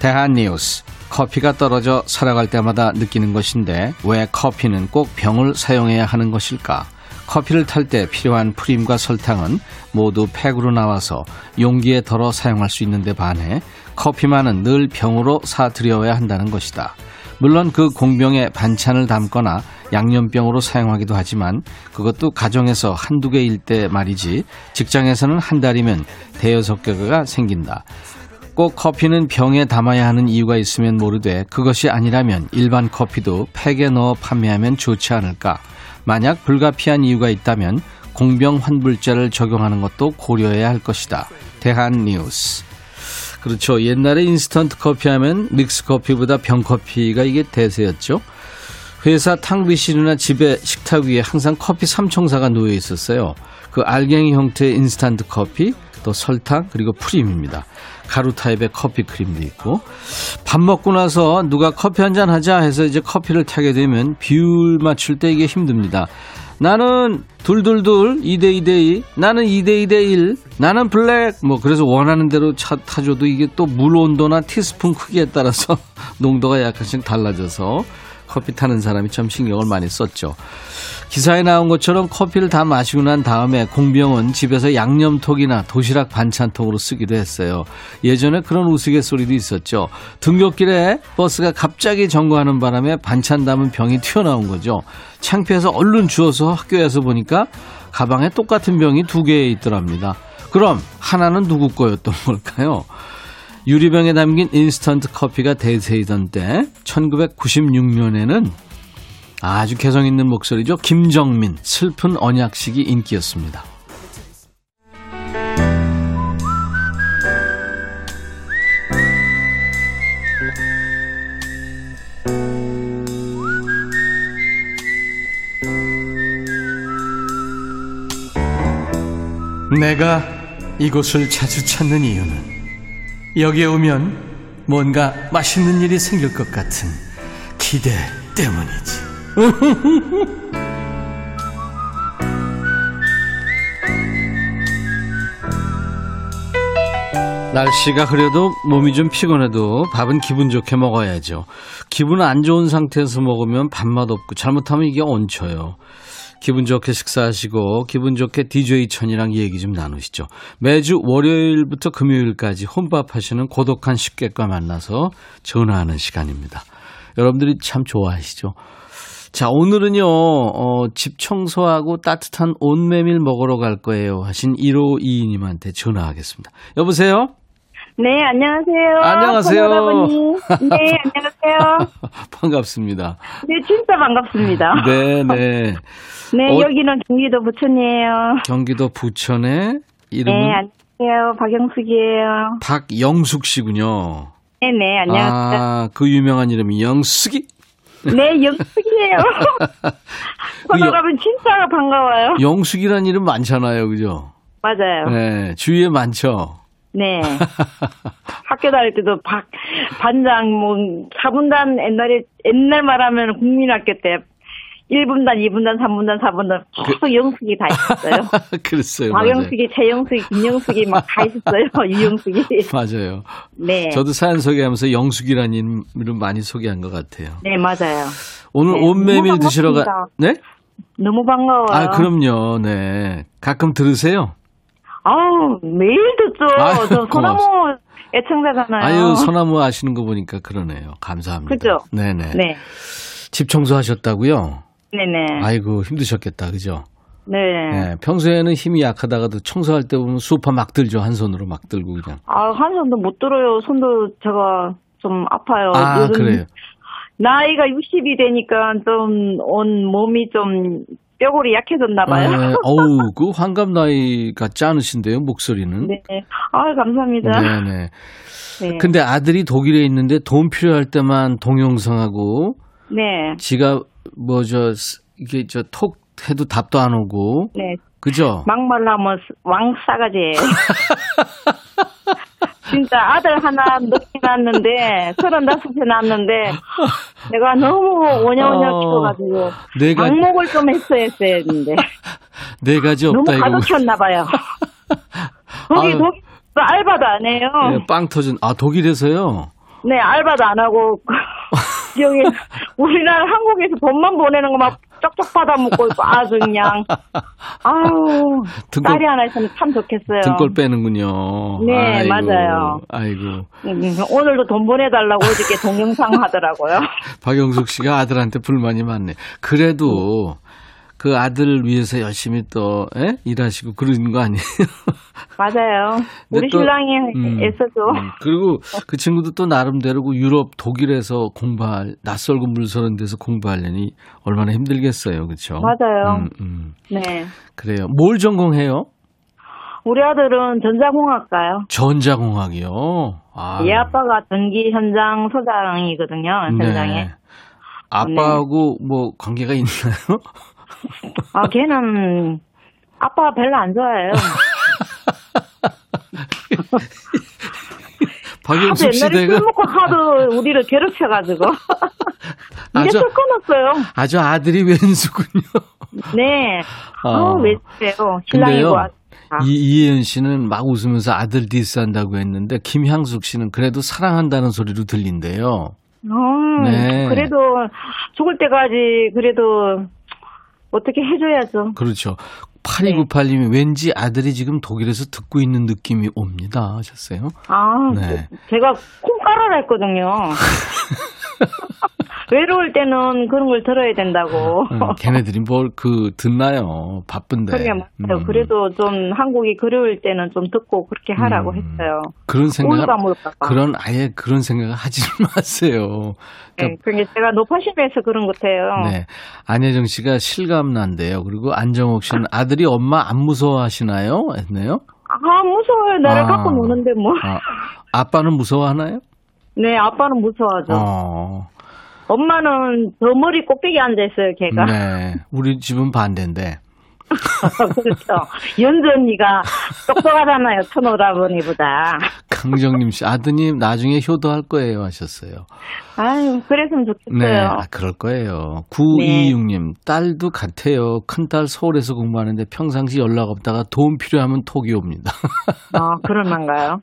대한뉴스. 0.00 0.82
커피가 1.12 1.52
떨어져 1.52 2.02
살아갈 2.06 2.48
때마다 2.48 2.90
느끼는 2.92 3.34
것인데 3.34 3.92
왜 4.02 4.26
커피는 4.32 4.88
꼭 4.88 5.14
병을 5.14 5.54
사용해야 5.54 6.06
하는 6.06 6.30
것일까? 6.30 6.86
커피를 7.26 7.66
탈 7.66 7.84
때 7.84 8.08
필요한 8.08 8.54
프림과 8.54 8.96
설탕은 8.96 9.60
모두 9.92 10.26
팩으로 10.32 10.70
나와서 10.70 11.24
용기에 11.60 12.00
덜어 12.00 12.32
사용할 12.32 12.70
수 12.70 12.82
있는데 12.84 13.12
반해 13.12 13.60
커피만은 13.94 14.62
늘 14.62 14.88
병으로 14.88 15.42
사들여야 15.44 16.14
한다는 16.16 16.50
것이다. 16.50 16.94
물론 17.38 17.72
그 17.72 17.90
공병에 17.90 18.48
반찬을 18.48 19.06
담거나 19.06 19.62
양념병으로 19.92 20.60
사용하기도 20.60 21.14
하지만 21.14 21.62
그것도 21.92 22.30
가정에서 22.30 22.94
한두 22.94 23.28
개일 23.28 23.58
때 23.58 23.86
말이지 23.86 24.44
직장에서는 24.72 25.38
한 25.38 25.60
달이면 25.60 26.06
대여섯 26.38 26.82
개가 26.82 27.26
생긴다. 27.26 27.84
꼭 28.54 28.76
커피는 28.76 29.28
병에 29.28 29.64
담아야 29.64 30.06
하는 30.06 30.28
이유가 30.28 30.56
있으면 30.56 30.98
모르되 30.98 31.44
그것이 31.48 31.88
아니라면 31.88 32.48
일반 32.52 32.90
커피도 32.90 33.48
팩에 33.54 33.88
넣어 33.88 34.14
판매하면 34.14 34.76
좋지 34.76 35.14
않을까. 35.14 35.58
만약 36.04 36.44
불가피한 36.44 37.04
이유가 37.04 37.30
있다면 37.30 37.80
공병 38.12 38.56
환불제를 38.56 39.30
적용하는 39.30 39.80
것도 39.80 40.12
고려해야 40.16 40.68
할 40.68 40.78
것이다. 40.78 41.28
대한 41.60 42.04
뉴스. 42.04 42.64
그렇죠. 43.40 43.80
옛날에 43.80 44.22
인스턴트 44.22 44.76
커피 44.78 45.08
하면 45.08 45.48
믹스 45.50 45.84
커피보다 45.84 46.36
병 46.36 46.62
커피가 46.62 47.22
이게 47.22 47.42
대세였죠. 47.42 48.20
회사 49.06 49.34
탕비실이나 49.34 50.14
집에 50.16 50.58
식탁 50.58 51.04
위에 51.04 51.20
항상 51.20 51.56
커피 51.58 51.86
삼총사가 51.86 52.50
놓여 52.50 52.72
있었어요. 52.72 53.34
그 53.70 53.80
알갱이 53.80 54.32
형태의 54.32 54.76
인스턴트 54.76 55.24
커피, 55.26 55.72
또 56.04 56.12
설탕, 56.12 56.68
그리고 56.70 56.92
프림입니다. 56.92 57.64
가루 58.08 58.32
타입의 58.34 58.70
커피 58.72 59.02
크림도 59.04 59.42
있고 59.42 59.80
밥 60.44 60.60
먹고 60.60 60.92
나서 60.92 61.42
누가 61.48 61.70
커피 61.70 62.02
한 62.02 62.12
잔 62.14 62.28
하자 62.28 62.58
해서 62.58 62.84
이제 62.84 63.00
커피를 63.00 63.44
타게 63.44 63.72
되면 63.72 64.16
비율 64.18 64.78
맞출 64.78 65.18
때 65.18 65.32
이게 65.32 65.46
힘듭니다. 65.46 66.06
나는 66.58 67.24
둘둘둘 67.42 68.20
2대2대2 68.20 69.02
나는 69.16 69.44
2대2대1 69.44 70.36
나는 70.58 70.88
블랙 70.90 71.36
뭐 71.42 71.58
그래서 71.60 71.84
원하는 71.84 72.28
대로 72.28 72.54
차, 72.54 72.76
타줘도 72.76 73.26
이게 73.26 73.48
또 73.56 73.66
물 73.66 73.96
온도나 73.96 74.42
티스푼 74.42 74.94
크기에 74.94 75.24
따라서 75.32 75.76
농도가 76.18 76.62
약간씩 76.62 77.04
달라져서 77.04 77.84
커피 78.32 78.54
타는 78.54 78.80
사람이 78.80 79.10
참 79.10 79.28
신경을 79.28 79.66
많이 79.66 79.86
썼죠. 79.90 80.34
기사에 81.10 81.42
나온 81.42 81.68
것처럼 81.68 82.08
커피를 82.08 82.48
다 82.48 82.64
마시고 82.64 83.02
난 83.02 83.22
다음에 83.22 83.66
공병은 83.66 84.32
집에서 84.32 84.74
양념통이나 84.74 85.64
도시락 85.68 86.08
반찬통으로 86.08 86.78
쓰기도 86.78 87.14
했어요. 87.14 87.64
예전에 88.02 88.40
그런 88.40 88.68
우스갯소리도 88.68 89.34
있었죠. 89.34 89.88
등굣길에 90.20 91.00
버스가 91.16 91.52
갑자기 91.52 92.08
점거하는 92.08 92.58
바람에 92.58 92.96
반찬 92.96 93.44
담은 93.44 93.70
병이 93.70 93.98
튀어나온 94.00 94.48
거죠. 94.48 94.80
창피해서 95.20 95.68
얼른 95.68 96.08
주워서 96.08 96.54
학교에서 96.54 97.00
보니까 97.02 97.44
가방에 97.92 98.30
똑같은 98.30 98.78
병이 98.78 99.02
두 99.02 99.24
개 99.24 99.50
있더랍니다. 99.50 100.14
그럼 100.50 100.80
하나는 100.98 101.42
누구 101.42 101.68
거였던 101.68 102.14
걸까요? 102.24 102.86
유리병에 103.64 104.12
담긴 104.12 104.48
인스턴트 104.52 105.12
커피가 105.12 105.54
대세이던 105.54 106.30
때 106.30 106.66
1996년에는 106.82 108.50
아주 109.40 109.76
개성 109.76 110.04
있는 110.04 110.28
목소리죠. 110.28 110.76
김정민 110.78 111.56
슬픈 111.62 112.16
언약식이 112.16 112.82
인기였습니다. 112.82 113.64
내가 129.80 130.22
이곳을 130.78 131.28
자주 131.28 131.64
찾는 131.64 132.04
이유는 132.04 132.51
여기에 133.34 133.64
오면 133.64 134.64
뭔가 134.66 135.14
맛있는 135.32 135.80
일이 135.80 135.98
생길 135.98 136.34
것 136.34 136.50
같은 136.50 136.88
기대 137.58 137.90
때문이지. 138.36 139.00
날씨가 147.54 148.04
흐려도 148.06 148.50
몸이 148.68 148.94
좀 148.94 149.08
피곤해도 149.10 149.84
밥은 149.92 150.20
기분 150.20 150.48
좋게 150.48 150.76
먹어야죠. 150.76 151.44
기분 151.90 152.22
안 152.22 152.42
좋은 152.42 152.68
상태에서 152.68 153.20
먹으면 153.20 153.68
밥맛 153.68 154.10
없고 154.10 154.34
잘못하면 154.34 154.86
이게 154.86 155.02
얹혀요. 155.02 155.76
기분 156.42 156.64
좋게 156.64 156.92
식사하시고 156.92 157.84
기분 157.84 158.16
좋게 158.16 158.48
DJ 158.48 158.88
천이랑 158.88 159.32
얘기 159.32 159.60
좀 159.60 159.70
나누시죠. 159.70 160.26
매주 160.58 160.98
월요일부터 161.00 161.90
금요일까지 161.90 162.66
혼밥 162.66 163.14
하시는 163.14 163.46
고독한 163.46 163.94
식객과 163.94 164.48
만나서 164.48 165.10
전화하는 165.44 165.98
시간입니다. 165.98 166.64
여러분들이 167.16 167.54
참 167.62 167.84
좋아하시죠. 167.84 168.54
자, 169.30 169.50
오늘은요, 169.50 170.04
어, 170.04 170.88
집 170.96 171.16
청소하고 171.16 171.98
따뜻한 171.98 172.54
온메밀 172.58 173.20
먹으러 173.20 173.56
갈 173.58 173.76
거예요. 173.76 174.22
하신 174.22 174.54
1522님한테 174.56 175.72
전화하겠습니다. 175.72 176.50
여보세요? 176.76 177.28
네, 178.02 178.20
안녕하세요. 178.20 178.98
안녕하세요. 179.00 179.68
네, 180.68 180.98
안녕하세요. 181.04 181.78
반갑습니다. 182.40 183.16
네, 183.46 183.54
진짜 183.64 183.96
반갑습니다. 183.96 184.74
네, 184.84 185.22
네. 185.22 185.74
네, 186.34 186.50
어, 186.50 186.60
여기는 186.62 186.98
경기도 187.06 187.40
부천이에요. 187.44 188.08
경기도 188.44 188.88
부천의 188.88 189.78
이름은 190.10 190.36
네, 190.36 190.52
안녕하세요. 190.52 191.34
박영숙이에요. 191.38 192.58
박영숙 192.60 193.44
씨군요. 193.46 194.32
네, 194.60 194.72
네, 194.72 194.98
안녕하세요. 194.98 195.60
아, 195.62 195.88
그 195.94 196.08
유명한 196.10 196.50
이름이 196.50 196.82
영숙이? 196.82 197.46
네, 198.04 198.42
영숙이에요. 198.42 199.16
전화가면 200.66 201.18
진짜 201.18 201.68
반가워요. 201.70 202.34
영숙이란 202.40 203.06
이름 203.06 203.22
많잖아요, 203.24 203.88
그죠? 203.88 204.32
맞아요. 204.60 205.08
네, 205.10 205.54
주위에 205.54 205.88
많죠. 205.88 206.61
네. 206.92 207.20
학교 208.44 208.70
다닐 208.70 208.92
때도 208.94 209.20
박, 209.22 209.46
반장, 209.98 210.50
뭐, 210.50 210.76
4분단 211.22 211.78
옛날에, 211.78 212.22
옛날 212.44 212.82
말하면 212.82 213.38
국민학교 213.38 213.92
때 214.02 214.18
1분단, 214.90 215.38
2분단, 215.38 215.78
3분단, 215.78 216.20
4분단 216.20 216.64
계속 216.84 217.14
영숙이 217.14 217.56
다 217.56 217.66
있었어요. 217.70 218.28
그랬어요. 218.62 219.12
박영숙이, 219.12 219.68
최영숙이, 219.74 220.22
김영숙이 220.28 220.86
막 220.86 221.06
다 221.08 221.24
있었어요. 221.24 221.64
유영숙이. 221.88 222.44
맞아요. 222.72 223.22
네. 223.56 223.88
저도 223.88 224.12
사연 224.12 224.40
소개하면서 224.40 224.92
영숙이라는 224.92 225.54
이름을 225.54 226.18
많이 226.20 226.42
소개한 226.42 226.82
것 226.82 226.90
같아요. 226.92 227.30
네, 227.42 227.56
맞아요. 227.56 228.04
오늘 228.52 228.74
네, 228.74 228.86
온메밀 228.86 229.38
드시러 229.38 229.72
가. 229.72 229.84
네? 230.18 230.34
너무 230.98 231.24
반가워요. 231.24 231.66
아, 231.70 231.88
그럼요. 231.90 232.58
네. 232.58 233.24
가끔 233.40 233.72
들으세요? 233.72 234.34
아우, 235.04 235.58
매일 235.62 235.98
듣죠. 236.16 236.44
아유, 236.58 236.88
저 236.88 237.06
소나무 237.12 237.38
애청자잖아요. 238.14 238.82
아유, 238.84 239.14
소나무 239.16 239.60
아시는 239.60 239.94
거 239.94 240.04
보니까 240.04 240.40
그러네요. 240.40 240.92
감사합니다. 241.00 241.54
그죠? 241.54 241.78
네네. 241.92 242.32
네. 242.36 242.56
집 243.30 243.48
청소하셨다고요? 243.48 244.62
네네. 244.92 245.44
아이고, 245.44 245.82
힘드셨겠다. 245.82 246.50
그죠? 246.50 246.84
네. 247.24 247.38
네. 247.70 247.94
평소에는 248.04 248.52
힘이 248.52 248.82
약하다가도 248.82 249.40
청소할 249.40 249.84
때 249.88 249.96
보면 249.96 250.18
수파 250.18 250.52
막 250.52 250.72
들죠. 250.72 251.00
한 251.00 251.12
손으로 251.12 251.46
막 251.46 251.68
들고 251.68 251.94
그냥. 251.94 252.18
아, 252.26 252.50
한 252.52 252.74
손도 252.74 252.96
못 252.96 253.18
들어요. 253.18 253.60
손도 253.60 254.08
제가 254.22 254.74
좀 254.98 255.24
아파요. 255.30 255.72
아, 255.74 256.08
그래요. 256.08 256.44
나이가 257.18 257.64
60이 257.64 258.18
되니까 258.18 258.72
좀 258.84 259.38
온 259.40 259.84
몸이 259.86 260.30
좀 260.32 260.84
뼈골이 261.22 261.54
약해졌나 261.54 262.04
봐요. 262.06 262.30
네, 262.30 262.54
어우, 262.64 263.12
그 263.14 263.30
환갑 263.30 263.70
나이 263.70 264.32
같지 264.34 264.64
않으신데요, 264.64 265.20
목소리는. 265.20 265.86
네. 265.86 266.02
아, 266.52 266.74
감사합니다. 266.74 267.30
네네. 267.40 267.88
네. 268.60 268.78
근데 268.78 268.98
아들이 269.00 269.44
독일에 269.44 269.84
있는데 269.84 270.18
돈 270.24 270.48
필요할 270.50 270.86
때만 270.90 271.36
동영상하고 271.40 272.54
네. 272.90 273.34
지가 273.38 273.80
뭐 274.16 274.42
저 274.42 274.72
이게 275.18 275.46
저 275.46 275.62
톡 275.70 275.96
해도 276.28 276.44
답도 276.44 276.78
안 276.80 276.92
오고 276.94 277.48
네. 277.54 277.74
그죠? 278.00 278.42
막말라면 278.46 279.18
왕 279.44 279.74
싸가지예요. 279.86 280.32
진짜 282.72 282.98
아들 282.98 283.32
하나 283.44 283.62
늦게 283.80 284.18
낳았는데 284.22 285.12
서른다섯에 285.20 285.72
낳았는데 285.86 286.32
내가 287.30 287.54
너무 287.54 288.00
오냐오냐 288.24 288.68
어, 288.70 288.80
키워가지고 288.80 289.50
네 289.78 289.94
가지 289.94 290.10
방목을 290.10 290.46
좀 290.46 290.68
했어야 290.70 291.02
했는데 291.36 291.76
네 292.62 292.80
가지 292.80 293.04
너무 293.06 293.20
없다 293.20 293.34
이거. 293.34 293.50
가득혔나 293.50 293.96
봐요. 293.96 294.24
거기. 295.68 295.92
독일 295.92 296.22
알바도 296.54 297.06
안 297.06 297.26
해요. 297.26 297.48
예, 297.74 297.86
빵 297.86 298.08
터진 298.08 298.36
아 298.42 298.52
독일에서요. 298.54 299.46
네 299.84 299.98
알바도 299.98 300.44
안 300.44 300.58
하고 300.58 301.00
여기 302.00 302.18
우리나라 302.76 303.24
한국에서 303.30 303.74
돈만 303.80 304.16
보내는 304.16 304.50
거막 304.52 304.78
쪽쪽 305.02 305.32
받아 305.34 305.60
먹고 305.60 305.86
있고 305.88 306.02
아주 306.04 306.38
그냥 306.40 306.84
아우 307.64 308.42
등골- 308.70 308.84
딸이 308.84 309.04
하나 309.04 309.24
있으면 309.26 309.48
참 309.58 309.72
좋겠어요. 309.72 310.20
등골 310.22 310.50
빼는군요. 310.56 311.64
네, 311.66 311.74
아이고, 311.76 312.08
맞아요. 312.08 312.80
아이고 312.88 313.20
음, 313.66 313.80
오늘도 314.10 314.46
돈 314.46 314.64
보내달라고 314.66 315.24
어저께 315.24 315.56
동영상 315.60 316.10
하더라고요. 316.22 316.78
박영숙 317.24 317.68
씨가 317.68 317.98
아들한테 317.98 318.38
불만이 318.38 318.84
많네. 318.84 319.14
그래도 319.40 320.36
그 321.02 321.16
아들을 321.16 321.64
위해서 321.64 322.00
열심히 322.00 322.42
또 322.48 322.86
예? 322.96 323.16
일하시고 323.24 323.74
그러는 323.74 324.12
거 324.12 324.20
아니에요? 324.20 324.38
맞아요. 325.36 325.96
우리 326.30 326.48
또, 326.48 326.58
신랑이 326.58 326.96
음, 327.16 327.42
애써줘. 327.42 327.80
음, 327.98 328.10
그리고 328.20 328.58
그 328.86 328.96
친구도 328.96 329.32
또 329.32 329.46
나름대로 329.46 330.04
그 330.04 330.14
유럽 330.14 330.56
독일에서 330.56 331.30
공부할 331.34 331.96
낯설고 332.04 332.46
물서는 332.46 332.94
데서 332.94 333.16
공부하려니 333.16 333.90
얼마나 334.24 334.52
힘들겠어요, 334.52 335.26
그렇죠? 335.26 335.60
맞아요. 335.60 336.18
음, 336.20 336.28
음. 336.40 336.74
네. 336.88 337.24
그래요. 337.56 337.88
뭘 337.88 338.18
전공해요? 338.18 338.84
우리 339.84 340.00
아들은 340.00 340.60
전자공학과요. 340.62 341.64
전자공학이요. 341.68 342.68
아, 343.34 343.64
얘 343.66 343.72
아빠가 343.72 344.22
전기 344.28 344.70
현장 344.70 345.28
소장이거든요. 345.32 346.30
현장에. 346.60 347.04
네. 347.06 347.10
아빠하고 347.92 348.78
뭐 348.80 349.12
관계가 349.18 349.52
있나요? 349.52 350.20
아, 351.32 351.48
걔는 351.48 352.40
아빠가 352.98 353.34
별로 353.34 353.56
안 353.56 353.74
좋아해요. 353.74 354.12
박영숙 358.44 358.94
옛날에 358.94 359.18
시대가 359.18 359.36
술 359.36 359.44
먹고 359.44 359.62
하도 359.62 360.38
우리를 360.38 360.62
괴롭혀가지고. 360.64 361.44
이제 362.86 362.98
술 362.98 363.08
끊었어요. 363.10 363.84
아주 363.94 364.18
아들이 364.18 364.62
왼수군요. 364.64 365.42
네. 366.16 366.60
아. 367.04 367.08
아, 367.08 367.34
왜 367.40 367.54
그래요? 367.78 368.20
신랑이고. 368.30 368.78
아, 368.78 368.88
이, 369.44 369.54
이혜연 369.54 370.02
씨는 370.02 370.48
막 370.48 370.66
웃으면서 370.66 371.12
아들 371.12 371.48
디스한다고 371.48 372.16
했는데, 372.18 372.58
김향숙 372.62 373.24
씨는 373.24 373.50
그래도 373.50 373.80
사랑한다는 373.80 374.50
소리로 374.50 374.84
들린대요. 374.84 375.70
음, 376.04 376.62
네. 376.64 377.08
그래도 377.08 377.36
죽을 378.14 378.36
때까지 378.38 379.12
그래도 379.14 379.86
어떻게 380.72 381.00
해줘야죠. 381.02 381.74
그렇죠. 381.74 382.16
8298님이 382.62 383.52
왠지 383.52 383.92
아들이 383.94 384.34
지금 384.34 384.60
독일에서 384.60 385.06
듣고 385.06 385.40
있는 385.40 385.66
느낌이 385.66 386.10
옵니다. 386.14 386.76
하셨어요. 386.76 387.30
아, 387.48 387.92
네. 387.94 388.28
제가 388.50 388.74
콩 389.00 389.18
깔아라 389.18 389.56
했거든요. 389.58 390.10
외로울 392.32 392.72
때는 392.72 393.28
그런 393.28 393.46
걸 393.46 393.62
들어야 393.62 393.92
된다고. 393.94 394.62
음, 394.70 394.80
걔네들이 394.98 395.40
뭘 395.40 395.70
그 395.76 396.10
듣나요? 396.16 397.02
바쁜데. 397.08 397.52
그게 397.56 397.68
맞아요. 397.72 398.20
음, 398.20 398.24
그래도 398.24 398.70
좀 398.70 399.12
한국이 399.12 399.56
그리울 399.56 400.00
때는 400.00 400.30
좀 400.32 400.44
듣고 400.50 400.86
그렇게 400.86 401.12
하라고 401.12 401.50
음. 401.50 401.56
했어요. 401.56 402.00
그런 402.26 402.48
생각. 402.48 402.86
그런 403.38 403.74
아예 403.78 404.08
그런 404.14 404.40
생각을 404.40 404.72
하지 404.72 405.02
마세요. 405.36 406.14
네, 406.58 406.76
그게 406.82 407.04
제가 407.14 407.32
높아심에서 407.32 408.00
그런 408.04 408.26
것 408.26 408.38
같아요. 408.38 408.84
네. 408.90 409.06
안혜정 409.46 409.84
씨가 409.86 410.18
실감난대요. 410.18 411.24
그리고 411.24 411.52
안정옥 411.52 412.02
씨는 412.04 412.24
아들이 412.30 412.64
엄마 412.66 413.08
안 413.08 413.18
무서워하시나요? 413.18 414.28
했네요. 414.38 414.80
아, 415.08 415.42
무서워요. 415.42 415.98
나를 416.02 416.22
아. 416.22 416.26
갖고 416.26 416.50
노는데 416.52 416.92
뭐. 416.94 417.12
아, 417.22 417.38
아빠는 417.92 418.34
무서워하나요? 418.34 419.00
네, 419.56 419.76
아빠는 419.76 420.22
무서워하죠. 420.22 420.72
어. 420.72 421.48
엄마는 422.08 422.92
저 423.00 423.06
머리 423.14 423.44
꼭대기 423.44 423.78
앉아있어요, 423.78 424.34
걔가. 424.38 424.64
네. 424.66 425.14
우리 425.30 425.58
집은 425.58 425.90
반대인데. 425.90 426.58
그렇죠. 427.82 428.14
연주 428.60 428.88
언니가 428.96 429.42
똑똑하잖아요, 429.86 430.62
천오라버니보다. 430.72 431.98
강정님 432.30 432.90
씨, 432.90 433.04
아드님 433.04 433.58
나중에 433.58 433.98
효도할 434.06 434.42
거예요 434.48 434.82
하셨어요. 434.82 435.44
아유, 435.96 436.40
그랬으면 436.48 436.86
좋겠어요. 436.86 437.18
네, 437.18 437.38
아, 437.38 437.66
그럴 437.70 437.92
거예요. 437.92 438.64
926님, 438.70 439.74
딸도 439.84 440.30
같아요. 440.30 441.00
큰딸 441.06 441.46
서울에서 441.48 441.94
공부하는데 441.94 442.44
평상시 442.50 442.98
연락 442.98 443.28
없다가 443.28 443.64
도움 443.70 443.98
필요하면 443.98 444.44
톡이 444.46 444.72
옵니다. 444.72 445.12
아, 445.74 445.96
그럴 446.02 446.24
만가요? 446.24 446.78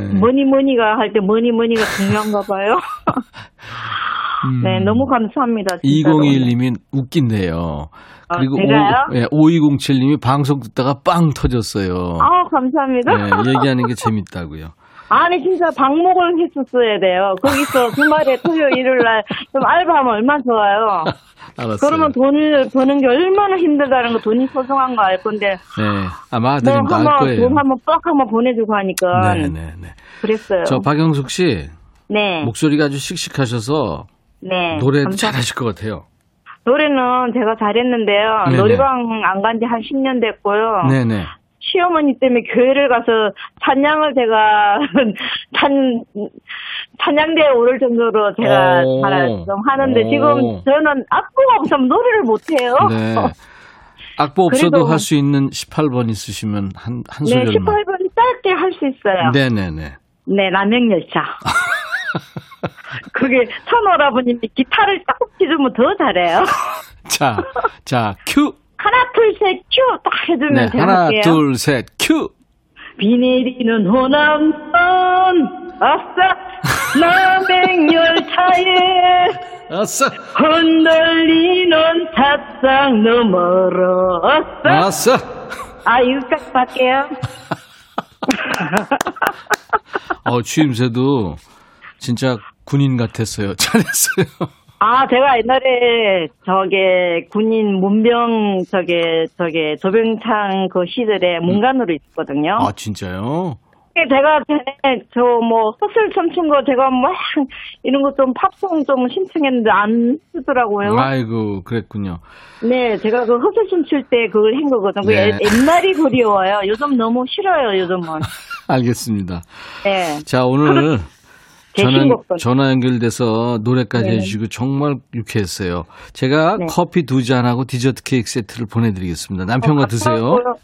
네. 0.00 0.18
뭐니 0.18 0.44
뭐니가 0.44 0.98
할 0.98 1.12
때 1.12 1.20
뭐니 1.20 1.52
뭐니가 1.52 1.82
중요한가 1.96 2.40
봐요. 2.42 2.78
음. 4.46 4.62
네, 4.64 4.80
너무 4.80 5.06
감사합니다. 5.06 5.78
진짜로. 5.78 6.16
2021님이 6.18 6.74
웃긴데요. 6.92 7.88
아, 8.28 8.38
그리고 8.38 8.56
제가요? 8.56 9.28
오, 9.32 9.50
예, 9.50 9.56
5207님이 9.58 10.20
방송 10.20 10.60
듣다가 10.60 11.00
빵 11.04 11.30
터졌어요. 11.34 12.18
아, 12.20 12.48
감사합니다. 12.48 13.12
네, 13.16 13.52
얘기하는 13.56 13.86
게 13.86 13.94
재밌다고요. 13.94 14.68
아니, 15.10 15.42
진짜 15.42 15.66
방목을 15.76 16.34
했었어야 16.40 16.98
돼요. 17.00 17.34
거기서 17.42 17.90
주말에 17.92 18.36
토요일, 18.42 18.78
일요일 18.78 18.98
날 18.98 19.22
좀 19.52 19.64
알바하면 19.66 20.14
얼마나 20.14 20.40
좋아요. 20.42 21.04
알았어요. 21.58 21.76
그러면 21.80 22.12
돈을 22.12 22.68
버는 22.72 22.98
게 23.00 23.06
얼마나 23.08 23.56
힘들다는 23.56 24.12
거, 24.12 24.18
돈이 24.20 24.46
소중한 24.48 24.94
거 24.94 25.02
알 25.02 25.18
건데. 25.22 25.48
네, 25.50 25.84
아마 26.30 26.58
뭐 26.62 26.74
한번 26.74 27.16
거예요. 27.18 27.40
돈 27.40 27.58
한번 27.58 27.76
뻑 27.84 28.00
한번 28.06 28.28
보내주고 28.28 28.74
하니까. 28.74 29.34
네, 29.34 29.48
네, 29.48 29.72
네. 29.80 29.88
그랬어요. 30.20 30.62
저 30.64 30.78
박영숙 30.78 31.28
씨 31.28 31.68
네. 32.08 32.44
목소리가 32.44 32.84
아주 32.84 32.98
씩씩하셔서 32.98 34.06
네. 34.42 34.78
노래 34.78 35.04
잘하실 35.10 35.56
것 35.56 35.64
같아요. 35.74 36.04
노래는 36.64 37.32
제가 37.34 37.56
잘했는데요. 37.58 38.44
네네. 38.50 38.56
노래방 38.58 39.00
안 39.24 39.42
간 39.42 39.58
지 39.58 39.64
한 39.64 39.80
10년 39.80 40.20
됐고요. 40.20 40.84
네, 40.90 41.04
네. 41.04 41.24
시어머니 41.70 42.18
때문에 42.18 42.42
교회를 42.42 42.88
가서 42.88 43.30
찬양을 43.64 44.14
제가 44.14 44.78
찬 45.58 46.02
찬양대에 47.02 47.48
오를 47.56 47.78
정도로 47.78 48.34
제가 48.36 48.82
오. 48.84 49.00
잘좀 49.02 49.46
하는데 49.66 50.00
오. 50.04 50.10
지금 50.10 50.62
저는 50.64 51.04
악보가 51.10 51.56
없으면 51.60 51.88
노래를 51.88 52.22
못 52.22 52.40
해요. 52.50 52.74
네. 52.90 53.14
악보 54.18 54.42
없어도 54.44 54.84
할 54.84 54.98
수 54.98 55.14
있는 55.14 55.48
18번 55.48 56.10
있으시면 56.10 56.70
한, 56.76 57.02
한 57.08 57.24
네, 57.26 57.44
소절만. 57.46 57.74
18번 57.74 58.10
짧게 58.14 58.50
할 58.52 58.70
수 58.72 58.86
있어요. 58.86 59.30
네, 59.32 59.48
네네 59.48 59.96
네. 60.26 60.50
남행열차. 60.50 61.24
그게 63.12 63.44
천오라버님이 63.68 64.40
기타를 64.54 65.02
딱 65.06 65.16
치주면 65.38 65.72
더 65.72 65.82
잘해요. 65.96 66.44
자, 67.08 67.38
자, 67.84 68.14
큐! 68.26 68.52
하나, 68.82 68.96
둘, 69.14 69.34
셋, 69.38 69.62
큐! 69.70 69.76
딱 70.02 70.12
해주면 70.28 70.54
네, 70.54 70.66
제가 70.70 70.82
하나, 70.82 71.04
할게요. 71.04 71.20
둘, 71.22 71.54
셋, 71.56 71.86
큐! 71.98 72.30
비 72.98 73.16
내리는 73.16 73.86
호남선 73.86 74.72
아싸 75.80 76.36
남행열차에 77.00 78.64
아싸! 79.70 80.06
흔들리는 80.34 81.76
탑상 82.14 83.02
너머로 83.02 84.20
아싸 84.24 84.86
아싸! 84.86 85.16
아 85.84 86.00
여기까지 86.02 86.52
갈게요 86.52 87.08
어, 90.24 90.42
취임새도 90.42 91.36
진짜 91.98 92.36
군인 92.64 92.96
같았어요. 92.96 93.54
잘했어요. 93.56 94.26
아 94.82 95.06
제가 95.08 95.36
옛날에 95.38 96.28
저게 96.46 97.26
군인 97.30 97.80
문병 97.80 98.64
저게 98.70 99.26
저게 99.36 99.76
조병창 99.76 100.68
그 100.72 100.84
시절에 100.88 101.38
문관으로 101.40 101.92
있었거든요 101.94 102.56
아, 102.60 102.72
진짜요? 102.72 103.56
제가 104.08 104.40
저뭐 105.12 105.72
헛슬 105.72 106.08
춤춘 106.14 106.48
거 106.48 106.64
제가 106.64 106.88
막 106.90 107.12
이런 107.82 108.00
거 108.02 108.10
좀 108.16 108.32
팝송 108.32 108.82
좀 108.86 109.06
신청했는데 109.08 109.68
안 109.70 110.18
쓰더라고요. 110.32 110.96
아이고, 110.98 111.62
그랬군요. 111.64 112.18
네, 112.62 112.96
제가 112.96 113.26
그 113.26 113.36
헛슬 113.36 113.68
춤출 113.68 114.04
때 114.04 114.28
그걸 114.28 114.54
한 114.54 114.70
거거든요. 114.70 115.04
그 115.06 115.10
네. 115.10 115.26
옛- 115.26 115.38
옛날이 115.42 115.92
그리워요. 115.92 116.60
요즘 116.66 116.96
너무 116.96 117.24
싫어요. 117.28 117.78
요즘은. 117.80 118.20
알겠습니다. 118.68 119.42
네. 119.84 120.18
자, 120.24 120.46
오늘 120.46 120.96
제 120.98 121.04
전화. 121.76 122.04
전화 122.38 122.70
연결돼서 122.70 123.58
노래까지 123.62 124.04
네. 124.08 124.16
해주시고 124.16 124.48
정말 124.48 124.96
유쾌했어요. 125.14 125.84
제가 126.12 126.56
네. 126.58 126.66
커피 126.68 127.04
두 127.06 127.22
잔하고 127.22 127.64
디저트 127.64 128.02
케이크 128.02 128.28
세트를 128.28 128.66
보내드리겠습니다. 128.66 129.44
남편과 129.44 129.82
어, 129.82 129.86
드세요. 129.86 130.14
감사하고요. 130.14 130.54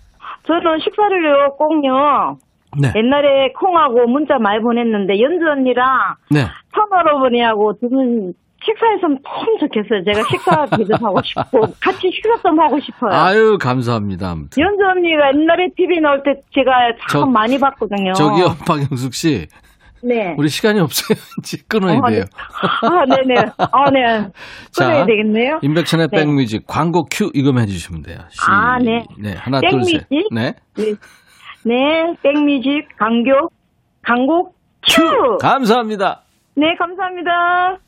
저는 0.46 0.78
식사를요, 0.82 1.56
꼭요. 1.58 2.38
네. 2.80 2.92
옛날에 2.96 3.52
콩하고 3.58 4.06
문자 4.08 4.38
많이 4.38 4.60
보냈는데 4.62 5.20
연주 5.20 5.44
언니랑 5.46 5.86
네. 6.30 6.46
천어러분이하고 6.74 7.74
두분 7.80 8.32
식사했으면 8.64 9.18
참 9.24 9.58
좋겠어요. 9.60 10.04
제가 10.04 10.28
식사 10.28 10.66
대접하고 10.76 11.20
싶고 11.22 11.60
같이 11.80 12.10
식사 12.12 12.36
좀 12.42 12.58
하고 12.58 12.78
싶어요. 12.80 13.12
아유, 13.12 13.58
감사합니다. 13.60 14.30
아무튼. 14.30 14.60
연주 14.62 14.82
언니가 14.84 15.28
옛날에 15.32 15.68
TV 15.76 16.00
나올 16.00 16.22
때 16.24 16.32
제가 16.52 16.72
참 17.08 17.20
저- 17.22 17.26
많이 17.26 17.58
봤거든요. 17.58 18.12
저기요, 18.14 18.56
박영숙 18.66 19.14
씨. 19.14 19.46
네. 20.06 20.34
우리 20.38 20.48
시간이 20.48 20.80
없어요. 20.80 21.18
이제 21.40 21.58
끊어야 21.68 21.98
어, 21.98 22.10
돼요. 22.10 22.24
아, 22.82 23.04
네네. 23.06 23.40
아, 23.58 23.90
네. 23.90 24.30
자, 24.70 24.86
끊어야 24.86 25.06
되겠네요. 25.06 25.58
임백천의 25.62 26.08
네. 26.12 26.18
백뮤직 26.18 26.66
광고 26.66 27.04
큐 27.10 27.30
이거만 27.34 27.64
해주시면 27.64 28.02
돼요. 28.02 28.18
시- 28.30 28.38
아, 28.48 28.78
네. 28.78 29.04
네, 29.18 29.34
하나, 29.36 29.60
둘, 29.60 29.82
셋. 29.84 30.06
네. 30.10 30.54
네. 30.76 30.94
네, 31.64 32.14
백뮤직, 32.22 32.86
광고, 32.96 33.48
광고, 34.02 34.54
큐! 34.88 35.36
감사합니다. 35.40 36.22
네, 36.54 36.66
감사합니다. 36.78 37.78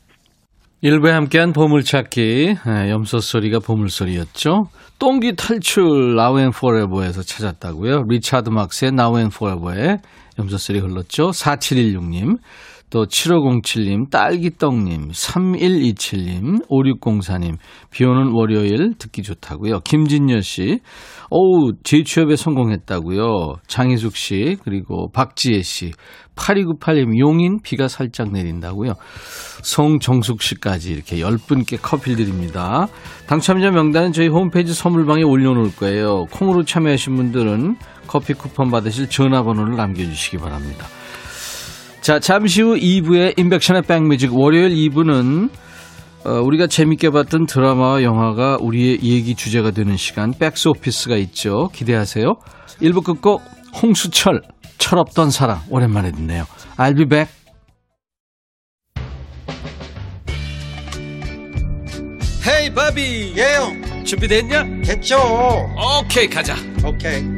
일부에 0.81 1.12
함께한 1.12 1.52
보물찾기, 1.52 2.57
예, 2.66 2.90
염소소리가 2.90 3.61
보물소리였죠. 3.61 4.68
똥기 4.98 5.37
탈출, 5.37 6.16
and 6.18 6.57
Forever에서 6.57 7.22
찾았다고요. 7.22 8.04
리차드 8.09 8.50
막스의 8.50 8.92
and 9.16 9.35
Forever에 9.35 9.98
염소소리 10.38 10.79
흘렀죠. 10.81 11.31
4716님, 11.31 12.38
또 12.90 13.05
7507님, 13.05 14.11
딸기떡님, 14.11 15.09
3127님, 15.11 16.66
5604님, 16.68 17.57
비 17.90 18.05
오는 18.05 18.33
월요일 18.33 18.94
듣기 18.98 19.22
좋다고요. 19.22 19.81
김진여 19.81 20.40
씨, 20.40 20.81
어우, 21.31 21.72
재취업에 21.85 22.37
성공했다고요. 22.37 23.57
장희숙 23.66 24.16
씨, 24.16 24.57
그리고 24.64 25.11
박지혜 25.12 25.61
씨, 25.61 25.92
8298님, 26.37 27.18
용인 27.18 27.59
비가 27.62 27.88
살짝 27.88 28.33
내린다고요. 28.33 28.94
송정숙 29.62 30.40
씨까지 30.40 30.92
이렇게 30.92 31.16
10분께 31.16 31.79
커피를 31.83 32.24
드립니다. 32.24 32.87
당첨자 33.27 33.70
명단은 33.70 34.12
저희 34.12 34.29
홈페이지 34.29 34.72
선물방에 34.72 35.24
올려놓을 35.24 35.77
거예요. 35.77 36.24
콩으로 36.31 36.64
참여하신 36.64 37.16
분들은 37.16 37.77
커피 38.09 38.35
쿠폰 38.35 38.73
받으실 38.73 39.09
전화번호를 39.09 39.77
남겨주시기 39.77 40.38
바랍니다. 40.38 40.87
자, 42.01 42.18
잠시 42.18 42.62
후 42.62 42.75
2부의 42.75 43.38
인백션의 43.38 43.83
백뮤직 43.83 44.35
월요일 44.35 44.71
2부는 44.71 45.51
어, 46.25 46.31
우리가 46.42 46.66
재밌게 46.66 47.11
봤던 47.11 47.47
드라마와 47.47 48.03
영화가 48.03 48.59
우리의 48.61 48.99
얘기 49.03 49.35
주제가 49.35 49.71
되는 49.71 49.97
시간 49.97 50.33
백스 50.33 50.68
오피스가 50.68 51.16
있죠. 51.16 51.68
기대하세요. 51.73 52.25
1부 52.83 53.05
끝곡 53.05 53.42
홍수철 53.81 54.42
철없던 54.79 55.31
사랑 55.31 55.61
오랜만에 55.71 56.11
듣네요. 56.12 56.44
I'll 56.77 56.97
be 56.97 57.05
back. 57.05 57.38
헤이 62.49 62.73
바비 62.73 63.35
예영 63.37 64.05
준비됐냐? 64.05 64.64
됐죠 64.83 65.18
오케이 66.01 66.27
가자 66.27 66.55
오케이 66.83 67.38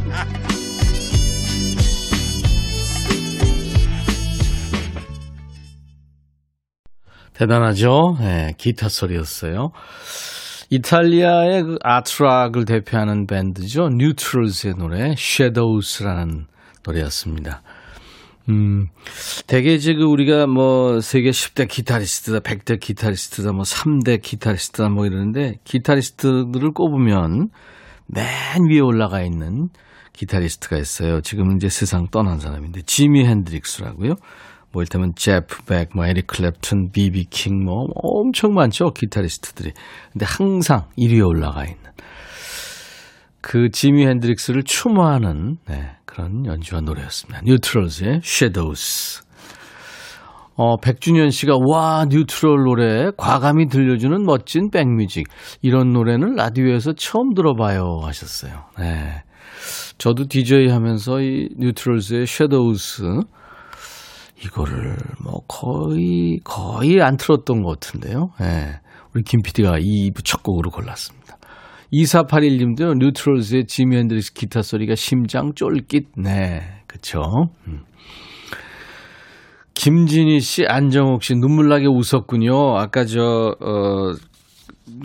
대단하죠? 7.41 8.17
네, 8.19 8.53
기타 8.55 8.87
소리였어요. 8.87 9.71
이탈리아의 10.69 11.63
그 11.63 11.77
아트락을 11.81 12.65
대표하는 12.65 13.25
밴드죠. 13.25 13.89
뉴트럴스의 13.89 14.75
노래 14.77 15.13
Shadows라는 15.13 16.45
노래였습니다. 16.85 17.63
음, 18.49 18.89
대개 19.47 19.79
지금 19.79 20.11
우리가 20.11 20.45
뭐 20.45 21.01
세계 21.01 21.31
10대 21.31 21.67
기타리스트다, 21.67 22.41
100대 22.41 22.79
기타리스트다, 22.79 23.53
뭐 23.53 23.63
3대 23.63 24.21
기타리스트다 24.21 24.89
뭐 24.89 25.07
이러는데 25.07 25.55
기타리스트들을 25.63 26.73
꼽으면 26.73 27.49
맨 28.05 28.25
위에 28.69 28.81
올라가 28.81 29.23
있는 29.23 29.69
기타리스트가 30.13 30.77
있어요. 30.77 31.21
지금은 31.21 31.55
이제 31.55 31.69
세상 31.69 32.07
떠난 32.11 32.39
사람인데 32.39 32.83
지미 32.85 33.25
핸드릭스라고요. 33.25 34.13
뭐 34.71 34.81
이를테면 34.81 35.13
제프 35.15 35.63
벡, 35.65 35.89
뭐 35.95 36.05
에릭 36.05 36.27
클랩튼, 36.27 36.91
비비 36.91 37.25
킹, 37.29 37.63
뭐 37.65 37.85
엄청 37.95 38.53
많죠 38.53 38.91
기타리스트들이. 38.91 39.71
근데 40.11 40.25
항상 40.25 40.85
1위에 40.97 41.25
올라가 41.27 41.65
있는 41.65 41.81
그 43.41 43.69
지미 43.71 44.05
헨드릭스를 44.05 44.63
추모하는 44.63 45.57
네, 45.67 45.91
그런 46.05 46.45
연주와 46.45 46.81
노래였습니다. 46.81 47.41
뉴 47.43 47.60
트롤스의 47.60 48.21
Shadows. 48.23 49.23
어, 50.55 50.77
백준현 50.77 51.31
씨가 51.31 51.53
와 51.65 52.05
뉴 52.07 52.21
트롤스 52.21 52.63
노래 52.63 53.11
과감히 53.17 53.67
들려주는 53.67 54.23
멋진 54.25 54.69
백뮤직 54.69 55.27
이런 55.61 55.91
노래는 55.91 56.35
라디오에서 56.35 56.93
처음 56.93 57.33
들어봐요 57.33 58.01
하셨어요. 58.03 58.65
네. 58.77 59.23
저도 59.97 60.25
DJ 60.27 60.67
하면서 60.69 61.19
이 61.19 61.49
뉴트럴즈의 61.57 62.23
Shadows 62.23 63.03
이거를 64.43 64.95
뭐 65.23 65.41
거의 65.47 66.39
거의 66.43 67.01
안 67.01 67.17
틀었던 67.17 67.61
것 67.61 67.79
같은데요. 67.79 68.31
예. 68.41 68.79
우리 69.13 69.23
김 69.23 69.41
PD가 69.41 69.77
2부 69.79 70.23
첫 70.23 70.41
곡으로 70.41 70.69
골랐습니다. 70.71 71.37
2481님도 71.93 72.97
뉴트럴즈의 72.97 73.65
지미 73.65 73.97
핸드릭스 73.97 74.33
기타 74.33 74.61
소리가 74.61 74.95
심장 74.95 75.53
쫄깃. 75.53 76.07
네. 76.17 76.61
그쵸. 76.87 77.21
음. 77.67 77.81
김진희 79.73 80.39
씨, 80.39 80.65
안정옥 80.65 81.23
씨 81.23 81.35
눈물 81.35 81.67
나게 81.67 81.87
웃었군요. 81.87 82.77
아까 82.77 83.03
저, 83.03 83.55
어, 83.59 84.13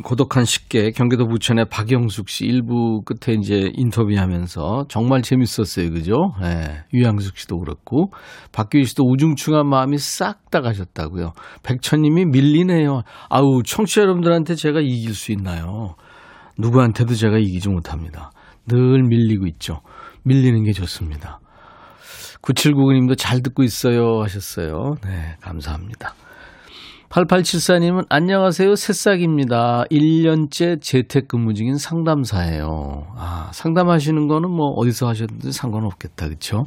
고독한 0.02 0.44
식객 0.44 0.94
경기도 0.94 1.26
부천의 1.28 1.66
박영숙 1.70 2.28
씨 2.28 2.46
일부 2.46 3.02
끝에 3.04 3.36
이제 3.36 3.70
인터뷰하면서 3.74 4.86
정말 4.88 5.22
재밌었어요, 5.22 5.90
그죠? 5.90 6.14
예, 6.42 6.84
유양숙 6.94 7.36
씨도 7.36 7.58
그렇고 7.58 8.10
박규희 8.52 8.84
씨도 8.84 9.04
우중충한 9.04 9.68
마음이 9.68 9.98
싹 9.98 10.50
다 10.50 10.60
가셨다고요. 10.60 11.32
백천 11.62 12.02
님이 12.02 12.24
밀리네요. 12.24 13.02
아우 13.28 13.62
청취자 13.64 14.02
여러분들한테 14.02 14.54
제가 14.54 14.80
이길 14.80 15.14
수 15.14 15.32
있나요? 15.32 15.96
누구한테도 16.58 17.14
제가 17.14 17.36
이기지 17.38 17.68
못합니다. 17.68 18.30
늘 18.66 19.02
밀리고 19.02 19.46
있죠. 19.48 19.80
밀리는 20.22 20.62
게 20.64 20.72
좋습니다. 20.72 21.40
9799님도 22.42 23.16
잘 23.18 23.42
듣고 23.42 23.62
있어요 23.64 24.22
하셨어요. 24.22 24.94
네, 25.04 25.36
감사합니다. 25.40 26.14
8874님은 27.10 28.06
안녕하세요. 28.08 28.74
새싹입니다. 28.74 29.84
1년째 29.90 30.80
재택근무 30.82 31.54
중인 31.54 31.76
상담사예요. 31.76 33.06
아, 33.16 33.50
상담하시는 33.52 34.26
거는 34.26 34.50
뭐 34.50 34.70
어디서 34.76 35.08
하셨든지 35.08 35.52
상관없겠다. 35.52 36.26
그렇죠? 36.26 36.66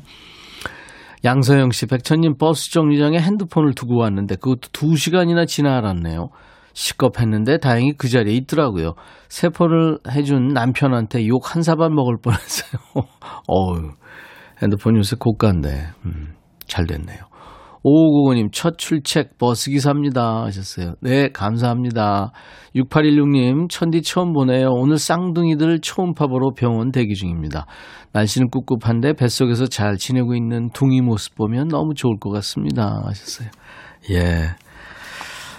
양서영 1.25 1.71
씨, 1.71 1.86
백천님 1.86 2.38
버스 2.38 2.71
정류장에 2.71 3.19
핸드폰을 3.19 3.73
두고 3.75 3.97
왔는데 3.99 4.36
그것도 4.36 4.69
2시간이나 4.71 5.45
지나 5.45 5.78
알았네요. 5.78 6.30
시겁했는데 6.73 7.58
다행히 7.58 7.91
그 7.97 8.08
자리에 8.08 8.34
있더라고요. 8.36 8.93
세포를 9.28 9.99
해준 10.10 10.47
남편한테 10.54 11.28
욕 11.28 11.54
한 11.54 11.62
사발 11.62 11.89
먹을 11.89 12.15
뻔했어요. 12.21 12.80
어우, 13.47 13.91
핸드폰 14.62 14.95
요새 14.95 15.17
고가인데. 15.19 15.88
음. 16.06 16.36
잘 16.67 16.86
됐네요. 16.86 17.17
5595님, 17.84 18.50
첫 18.52 18.78
출첵 18.78 19.38
버스기사입니다. 19.38 20.44
하셨어요. 20.46 20.96
네, 21.02 21.30
감사합니다. 21.30 22.32
6816님, 22.76 23.70
천디 23.70 24.02
처음 24.02 24.34
보네요. 24.34 24.70
오늘 24.70 24.98
쌍둥이들 24.98 25.80
초음파 25.82 26.28
보러 26.28 26.52
병원 26.56 26.92
대기 26.92 27.15
중입니다. 27.15 27.65
날씨는 28.12 28.50
꿉꿉한데 28.50 29.13
뱃속에서 29.13 29.68
잘 29.68 29.98
지내고 29.98 30.36
있는 30.36 30.70
둥이 30.72 31.02
모습 31.02 31.36
보면 31.36 31.68
너무 31.68 31.94
좋을 31.94 32.18
것 32.20 32.32
같습니다. 32.32 33.02
하셨어요. 33.06 33.50
예. 34.12 34.50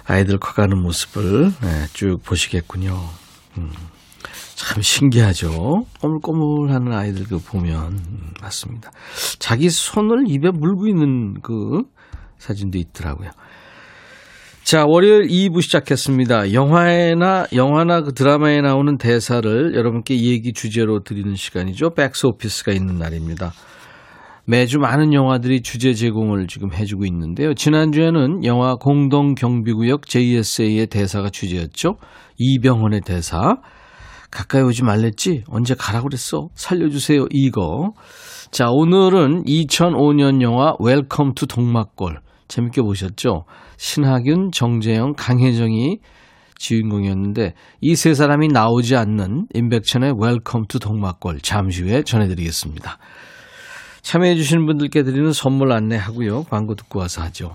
아이들 0.07 0.39
커가는 0.39 0.77
모습을 0.83 1.53
네, 1.63 1.87
쭉 1.93 2.19
보시겠군요. 2.25 2.99
음, 3.59 3.71
참 4.57 4.83
신기하죠. 4.83 5.85
꼬물꼬물하는 6.01 6.93
아이들 6.93 7.25
그 7.27 7.39
보면 7.39 7.93
음, 7.93 8.33
맞습니다. 8.43 8.91
자기 9.39 9.71
손을 9.71 10.25
입에 10.29 10.51
물고 10.51 10.89
있는 10.89 11.41
그 11.43 11.83
사진도 12.41 12.79
있더라고요. 12.79 13.31
자, 14.63 14.85
월요일 14.87 15.27
2부 15.29 15.63
시작했습니다. 15.63 16.53
영화나, 16.53 17.47
영화나 17.55 18.03
그 18.03 18.13
드라마에 18.13 18.61
나오는 18.61 18.99
대사를 18.99 19.75
여러분께 19.75 20.21
얘기 20.21 20.53
주제로 20.53 21.03
드리는 21.03 21.35
시간이죠. 21.35 21.91
백스 21.91 22.27
오피스가 22.27 22.73
있는 22.73 22.97
날입니다. 22.97 23.53
매주 24.47 24.79
많은 24.79 25.13
영화들이 25.13 25.63
주제 25.63 25.93
제공을 25.93 26.47
지금 26.47 26.73
해주고 26.73 27.05
있는데요. 27.07 27.55
지난주에는 27.55 28.45
영화 28.45 28.75
공동경비구역 28.77 30.07
JSA의 30.07 30.87
대사가 30.87 31.31
주제였죠. 31.31 31.97
이병헌의 32.39 33.03
대사. 33.03 33.57
가까이 34.31 34.63
오지 34.63 34.85
말랬지? 34.85 35.45
언제 35.49 35.75
가라고 35.75 36.09
그랬어? 36.09 36.49
살려주세요. 36.55 37.27
이거. 37.31 37.93
자, 38.51 38.67
오늘은 38.71 39.45
2005년 39.45 40.43
영화 40.43 40.75
웰컴 40.79 41.35
투 41.35 41.47
동막골. 41.47 42.21
재밌게 42.51 42.83
보셨죠? 42.83 43.45
신하균, 43.79 44.51
정재영, 44.53 45.15
강혜정이 45.17 45.99
주인공이었는데 46.59 47.55
이 47.81 47.95
세 47.95 48.13
사람이 48.13 48.49
나오지 48.49 48.95
않는 48.97 49.47
임백천의 49.55 50.15
웰컴 50.19 50.65
투 50.69 50.79
동막골 50.79 51.41
잠시 51.41 51.83
후에 51.83 52.03
전해드리겠습니다. 52.03 52.99
참여해 54.03 54.35
주시는 54.35 54.67
분들께 54.67 55.03
드리는 55.05 55.33
선물 55.33 55.73
안내하고요. 55.73 56.45
광고 56.45 56.75
듣고 56.75 56.99
와서 56.99 57.23
하죠. 57.23 57.55